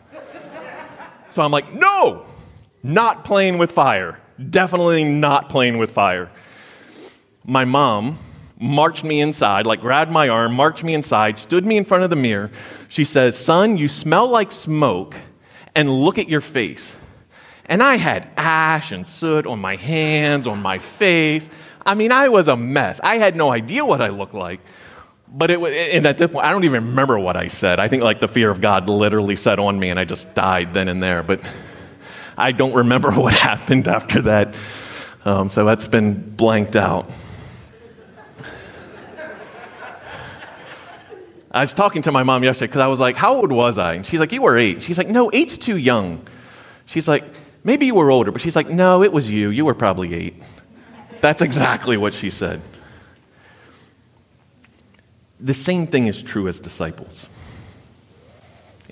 So 1.30 1.42
I'm 1.42 1.52
like, 1.52 1.72
no, 1.72 2.26
not 2.82 3.24
playing 3.24 3.58
with 3.58 3.72
fire. 3.72 4.18
Definitely 4.50 5.04
not 5.04 5.48
playing 5.48 5.78
with 5.78 5.90
fire. 5.90 6.30
My 7.44 7.64
mom 7.64 8.18
marched 8.58 9.04
me 9.04 9.20
inside, 9.20 9.66
like 9.66 9.80
grabbed 9.80 10.10
my 10.10 10.28
arm, 10.28 10.54
marched 10.54 10.84
me 10.84 10.94
inside, 10.94 11.38
stood 11.38 11.64
me 11.64 11.76
in 11.76 11.84
front 11.84 12.04
of 12.04 12.10
the 12.10 12.16
mirror. 12.16 12.50
She 12.88 13.04
says, 13.04 13.36
Son, 13.36 13.78
you 13.78 13.88
smell 13.88 14.28
like 14.28 14.52
smoke, 14.52 15.16
and 15.74 15.90
look 15.90 16.18
at 16.18 16.28
your 16.28 16.40
face. 16.40 16.94
And 17.66 17.82
I 17.82 17.96
had 17.96 18.28
ash 18.36 18.92
and 18.92 19.06
soot 19.06 19.46
on 19.46 19.60
my 19.60 19.76
hands, 19.76 20.46
on 20.46 20.60
my 20.60 20.78
face. 20.78 21.48
I 21.86 21.94
mean, 21.94 22.12
I 22.12 22.28
was 22.28 22.48
a 22.48 22.56
mess. 22.56 23.00
I 23.02 23.18
had 23.18 23.36
no 23.36 23.50
idea 23.50 23.84
what 23.84 24.00
I 24.00 24.08
looked 24.08 24.34
like. 24.34 24.60
But 25.32 25.50
it 25.50 25.60
was, 25.60 25.72
and 25.72 26.06
at 26.06 26.18
this 26.18 26.32
point, 26.32 26.44
I 26.44 26.50
don't 26.50 26.64
even 26.64 26.86
remember 26.86 27.18
what 27.18 27.36
I 27.36 27.46
said. 27.46 27.78
I 27.78 27.86
think 27.86 28.02
like 28.02 28.20
the 28.20 28.28
fear 28.28 28.50
of 28.50 28.60
God 28.60 28.88
literally 28.88 29.36
set 29.36 29.60
on 29.60 29.78
me, 29.78 29.90
and 29.90 30.00
I 30.00 30.04
just 30.04 30.34
died 30.34 30.74
then 30.74 30.88
and 30.88 31.00
there. 31.00 31.22
But 31.22 31.40
I 32.40 32.52
don't 32.52 32.74
remember 32.74 33.10
what 33.24 33.32
happened 33.32 33.88
after 33.88 34.22
that. 34.22 34.54
Um, 35.24 35.48
so 35.48 35.64
that's 35.64 35.86
been 35.86 36.34
blanked 36.34 36.76
out. 36.76 37.10
I 41.52 41.60
was 41.60 41.74
talking 41.74 42.02
to 42.02 42.12
my 42.12 42.22
mom 42.22 42.44
yesterday 42.44 42.68
because 42.68 42.80
I 42.80 42.86
was 42.86 43.00
like, 43.00 43.16
How 43.16 43.34
old 43.36 43.50
was 43.50 43.76
I? 43.76 43.94
And 43.94 44.06
she's 44.06 44.20
like, 44.20 44.32
You 44.32 44.42
were 44.42 44.56
eight. 44.56 44.82
She's 44.82 44.98
like, 44.98 45.08
No, 45.08 45.30
eight's 45.32 45.58
too 45.58 45.76
young. 45.76 46.26
She's 46.86 47.08
like, 47.08 47.24
Maybe 47.64 47.86
you 47.86 47.94
were 47.94 48.10
older. 48.10 48.30
But 48.30 48.40
she's 48.40 48.56
like, 48.56 48.68
No, 48.68 49.02
it 49.02 49.12
was 49.12 49.28
you. 49.28 49.50
You 49.50 49.64
were 49.64 49.74
probably 49.74 50.14
eight. 50.14 50.42
That's 51.20 51.42
exactly 51.42 51.96
what 51.96 52.14
she 52.14 52.30
said. 52.30 52.62
The 55.40 55.54
same 55.54 55.86
thing 55.86 56.06
is 56.06 56.22
true 56.22 56.48
as 56.48 56.60
disciples. 56.60 57.26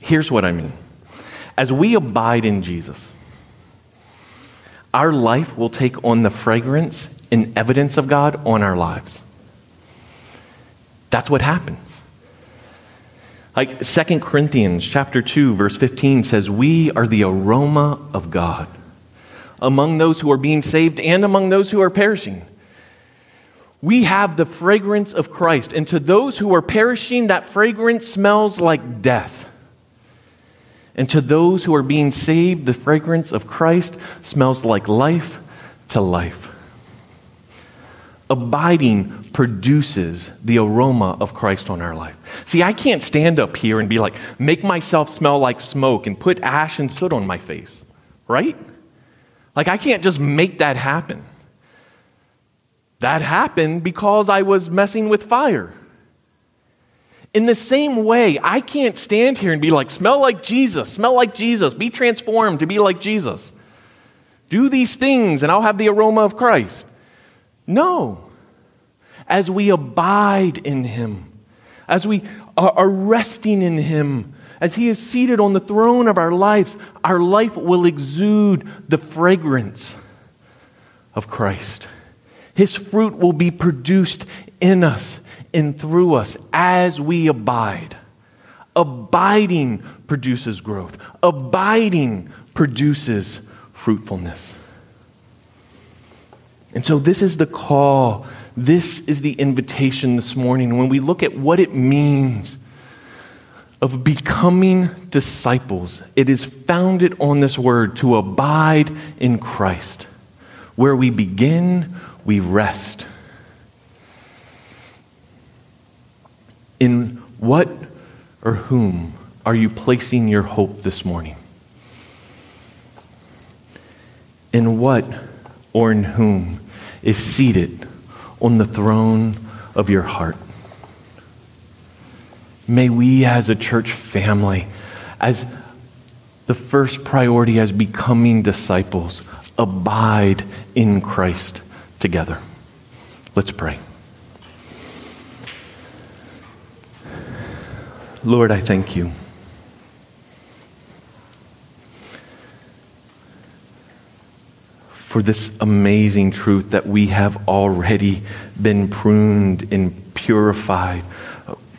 Here's 0.00 0.30
what 0.30 0.44
I 0.44 0.52
mean 0.52 0.72
as 1.56 1.72
we 1.72 1.94
abide 1.94 2.44
in 2.44 2.62
Jesus, 2.62 3.10
our 4.92 5.12
life 5.12 5.56
will 5.56 5.70
take 5.70 6.02
on 6.04 6.22
the 6.22 6.30
fragrance 6.30 7.08
and 7.30 7.56
evidence 7.56 7.96
of 7.96 8.08
God 8.08 8.40
on 8.46 8.62
our 8.62 8.76
lives. 8.76 9.20
That's 11.10 11.30
what 11.30 11.42
happens. 11.42 12.00
Like 13.56 13.80
2 13.80 14.20
Corinthians 14.20 14.86
chapter 14.86 15.20
2 15.20 15.54
verse 15.54 15.76
15 15.76 16.22
says 16.22 16.48
we 16.48 16.92
are 16.92 17.06
the 17.06 17.24
aroma 17.24 17.98
of 18.14 18.30
God 18.30 18.68
among 19.60 19.98
those 19.98 20.20
who 20.20 20.30
are 20.30 20.36
being 20.36 20.62
saved 20.62 21.00
and 21.00 21.24
among 21.24 21.48
those 21.48 21.70
who 21.70 21.80
are 21.80 21.90
perishing. 21.90 22.46
We 23.82 24.04
have 24.04 24.36
the 24.36 24.46
fragrance 24.46 25.12
of 25.12 25.30
Christ 25.30 25.72
and 25.72 25.86
to 25.88 25.98
those 25.98 26.38
who 26.38 26.54
are 26.54 26.62
perishing 26.62 27.28
that 27.28 27.46
fragrance 27.46 28.06
smells 28.06 28.60
like 28.60 29.02
death. 29.02 29.47
And 30.98 31.08
to 31.10 31.20
those 31.20 31.64
who 31.64 31.76
are 31.76 31.82
being 31.84 32.10
saved, 32.10 32.66
the 32.66 32.74
fragrance 32.74 33.30
of 33.30 33.46
Christ 33.46 33.96
smells 34.20 34.64
like 34.64 34.88
life 34.88 35.38
to 35.90 36.00
life. 36.00 36.50
Abiding 38.28 39.22
produces 39.32 40.32
the 40.42 40.58
aroma 40.58 41.16
of 41.20 41.34
Christ 41.34 41.70
on 41.70 41.80
our 41.80 41.94
life. 41.94 42.16
See, 42.46 42.64
I 42.64 42.72
can't 42.72 43.00
stand 43.00 43.38
up 43.38 43.56
here 43.56 43.78
and 43.78 43.88
be 43.88 44.00
like, 44.00 44.16
make 44.40 44.64
myself 44.64 45.08
smell 45.08 45.38
like 45.38 45.60
smoke 45.60 46.08
and 46.08 46.18
put 46.18 46.40
ash 46.40 46.80
and 46.80 46.90
soot 46.90 47.12
on 47.12 47.24
my 47.28 47.38
face, 47.38 47.80
right? 48.26 48.56
Like, 49.54 49.68
I 49.68 49.76
can't 49.76 50.02
just 50.02 50.18
make 50.18 50.58
that 50.58 50.76
happen. 50.76 51.24
That 52.98 53.22
happened 53.22 53.84
because 53.84 54.28
I 54.28 54.42
was 54.42 54.68
messing 54.68 55.08
with 55.08 55.22
fire. 55.22 55.72
In 57.38 57.46
the 57.46 57.54
same 57.54 58.02
way, 58.02 58.40
I 58.42 58.60
can't 58.60 58.98
stand 58.98 59.38
here 59.38 59.52
and 59.52 59.62
be 59.62 59.70
like, 59.70 59.90
smell 59.90 60.20
like 60.20 60.42
Jesus, 60.42 60.92
smell 60.92 61.14
like 61.14 61.36
Jesus, 61.36 61.72
be 61.72 61.88
transformed 61.88 62.58
to 62.58 62.66
be 62.66 62.80
like 62.80 63.00
Jesus. 63.00 63.52
Do 64.48 64.68
these 64.68 64.96
things 64.96 65.44
and 65.44 65.52
I'll 65.52 65.62
have 65.62 65.78
the 65.78 65.88
aroma 65.88 66.22
of 66.22 66.36
Christ. 66.36 66.84
No. 67.64 68.28
As 69.28 69.48
we 69.48 69.68
abide 69.68 70.58
in 70.66 70.82
Him, 70.82 71.30
as 71.86 72.08
we 72.08 72.24
are 72.56 72.90
resting 72.90 73.62
in 73.62 73.78
Him, 73.78 74.34
as 74.60 74.74
He 74.74 74.88
is 74.88 74.98
seated 74.98 75.38
on 75.38 75.52
the 75.52 75.60
throne 75.60 76.08
of 76.08 76.18
our 76.18 76.32
lives, 76.32 76.76
our 77.04 77.20
life 77.20 77.56
will 77.56 77.84
exude 77.84 78.68
the 78.88 78.98
fragrance 78.98 79.94
of 81.14 81.28
Christ. 81.28 81.86
His 82.56 82.74
fruit 82.74 83.16
will 83.16 83.32
be 83.32 83.52
produced 83.52 84.24
in 84.60 84.82
us 84.82 85.20
and 85.52 85.78
through 85.78 86.14
us 86.14 86.36
as 86.52 87.00
we 87.00 87.26
abide. 87.26 87.96
Abiding 88.76 89.82
produces 90.06 90.60
growth, 90.60 90.98
abiding 91.22 92.30
produces 92.54 93.40
fruitfulness. 93.72 94.56
And 96.74 96.84
so, 96.84 96.98
this 96.98 97.22
is 97.22 97.38
the 97.38 97.46
call, 97.46 98.26
this 98.56 99.00
is 99.00 99.22
the 99.22 99.32
invitation 99.32 100.16
this 100.16 100.36
morning 100.36 100.78
when 100.78 100.88
we 100.88 101.00
look 101.00 101.22
at 101.22 101.36
what 101.36 101.58
it 101.58 101.72
means 101.72 102.58
of 103.80 104.04
becoming 104.04 104.90
disciples. 105.08 106.02
It 106.16 106.28
is 106.28 106.44
founded 106.44 107.16
on 107.20 107.40
this 107.40 107.58
word 107.58 107.96
to 107.96 108.16
abide 108.16 108.90
in 109.18 109.38
Christ. 109.38 110.04
Where 110.74 110.94
we 110.94 111.10
begin, 111.10 111.94
we 112.24 112.40
rest. 112.40 113.06
In 116.80 117.22
what 117.38 117.68
or 118.42 118.54
whom 118.54 119.14
are 119.44 119.54
you 119.54 119.68
placing 119.68 120.28
your 120.28 120.42
hope 120.42 120.82
this 120.82 121.04
morning? 121.04 121.36
In 124.52 124.78
what 124.78 125.04
or 125.72 125.92
in 125.92 126.04
whom 126.04 126.60
is 127.02 127.16
seated 127.16 127.86
on 128.40 128.58
the 128.58 128.64
throne 128.64 129.36
of 129.74 129.90
your 129.90 130.02
heart? 130.02 130.36
May 132.66 132.88
we 132.88 133.24
as 133.24 133.48
a 133.48 133.54
church 133.54 133.92
family, 133.92 134.66
as 135.20 135.44
the 136.46 136.54
first 136.54 137.04
priority 137.04 137.58
as 137.58 137.72
becoming 137.72 138.42
disciples, 138.42 139.22
abide 139.58 140.44
in 140.74 141.00
Christ 141.00 141.62
together. 141.98 142.40
Let's 143.34 143.50
pray. 143.50 143.78
Lord, 148.24 148.50
I 148.50 148.60
thank 148.60 148.96
you. 148.96 149.12
For 154.90 155.22
this 155.22 155.56
amazing 155.60 156.32
truth 156.32 156.70
that 156.70 156.86
we 156.86 157.06
have 157.06 157.48
already 157.48 158.22
been 158.60 158.88
pruned 158.88 159.72
and 159.72 160.14
purified 160.14 161.04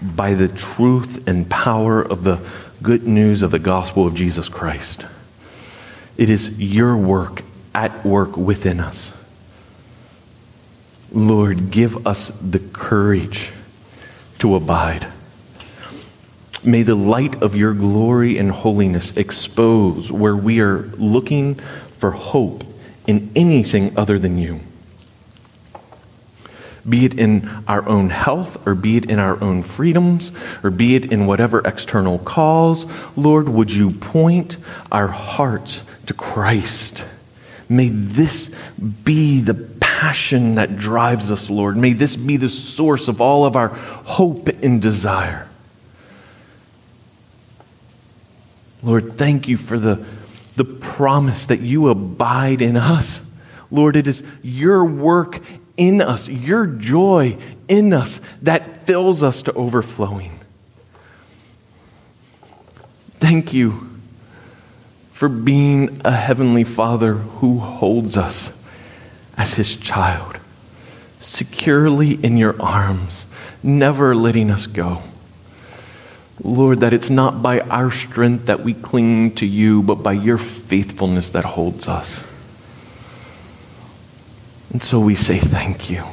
by 0.01 0.33
the 0.33 0.47
truth 0.47 1.27
and 1.27 1.49
power 1.49 2.01
of 2.01 2.23
the 2.23 2.39
good 2.81 3.05
news 3.05 3.41
of 3.41 3.51
the 3.51 3.59
gospel 3.59 4.07
of 4.07 4.15
Jesus 4.15 4.47
Christ. 4.47 5.05
It 6.17 6.29
is 6.29 6.59
your 6.59 6.95
work 6.95 7.43
at 7.75 8.05
work 8.05 8.37
within 8.37 8.79
us. 8.79 9.13
Lord, 11.11 11.69
give 11.69 12.07
us 12.07 12.29
the 12.41 12.59
courage 12.59 13.51
to 14.39 14.55
abide. 14.55 15.07
May 16.63 16.83
the 16.83 16.95
light 16.95 17.41
of 17.41 17.55
your 17.55 17.73
glory 17.73 18.37
and 18.37 18.51
holiness 18.51 19.15
expose 19.15 20.11
where 20.11 20.35
we 20.35 20.59
are 20.59 20.83
looking 20.97 21.55
for 21.97 22.11
hope 22.11 22.63
in 23.07 23.31
anything 23.35 23.97
other 23.97 24.19
than 24.19 24.37
you. 24.37 24.59
Be 26.87 27.05
it 27.05 27.19
in 27.19 27.49
our 27.67 27.87
own 27.87 28.09
health, 28.09 28.65
or 28.65 28.73
be 28.73 28.97
it 28.97 29.09
in 29.09 29.19
our 29.19 29.41
own 29.43 29.63
freedoms, 29.63 30.31
or 30.63 30.69
be 30.69 30.95
it 30.95 31.11
in 31.11 31.27
whatever 31.27 31.59
external 31.65 32.19
cause, 32.19 32.85
Lord, 33.15 33.49
would 33.49 33.71
you 33.71 33.91
point 33.91 34.57
our 34.91 35.07
hearts 35.07 35.83
to 36.07 36.13
Christ? 36.13 37.05
May 37.67 37.89
this 37.89 38.53
be 39.03 39.41
the 39.41 39.53
passion 39.53 40.55
that 40.55 40.77
drives 40.77 41.31
us, 41.31 41.49
Lord. 41.49 41.75
May 41.75 41.93
this 41.93 42.15
be 42.15 42.37
the 42.37 42.49
source 42.49 43.07
of 43.07 43.19
all 43.19 43.45
of 43.45 43.55
our 43.55 43.67
hope 43.67 44.47
and 44.63 44.81
desire. 44.81 45.48
Lord, 48.81 49.17
thank 49.17 49.47
you 49.47 49.57
for 49.57 49.77
the, 49.77 50.05
the 50.55 50.63
promise 50.63 51.45
that 51.47 51.59
you 51.59 51.89
abide 51.89 52.61
in 52.61 52.77
us. 52.77 53.21
Lord, 53.71 53.95
it 53.95 54.07
is 54.07 54.23
your 54.41 54.83
work 54.85 55.41
in 55.77 56.01
us, 56.01 56.27
your 56.27 56.65
joy 56.65 57.37
in 57.67 57.93
us 57.93 58.19
that 58.41 58.85
fills 58.85 59.23
us 59.23 59.41
to 59.43 59.53
overflowing. 59.53 60.39
Thank 63.19 63.53
you 63.53 63.89
for 65.11 65.29
being 65.29 66.01
a 66.05 66.11
heavenly 66.11 66.63
Father 66.63 67.15
who 67.15 67.59
holds 67.59 68.17
us 68.17 68.53
as 69.37 69.53
his 69.53 69.75
child, 69.75 70.37
securely 71.19 72.13
in 72.23 72.37
your 72.37 72.59
arms, 72.61 73.25
never 73.61 74.15
letting 74.15 74.49
us 74.49 74.65
go. 74.65 75.01
Lord, 76.43 76.79
that 76.81 76.93
it's 76.93 77.09
not 77.09 77.41
by 77.41 77.59
our 77.59 77.91
strength 77.91 78.45
that 78.45 78.61
we 78.61 78.73
cling 78.73 79.35
to 79.35 79.45
you, 79.45 79.81
but 79.81 79.95
by 79.95 80.13
your 80.13 80.37
faithfulness 80.37 81.29
that 81.31 81.43
holds 81.43 81.87
us. 81.87 82.23
And 84.71 84.81
so 84.81 84.99
we 84.99 85.15
say 85.15 85.39
thank 85.39 85.89
you. 85.89 86.03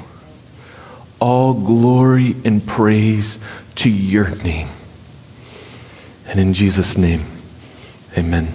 All 1.21 1.55
glory 1.55 2.35
and 2.45 2.67
praise 2.67 3.39
to 3.77 3.91
your 3.91 4.29
name. 4.37 4.69
And 6.27 6.41
in 6.41 6.55
Jesus' 6.55 6.97
name, 6.97 7.25
amen. 8.17 8.55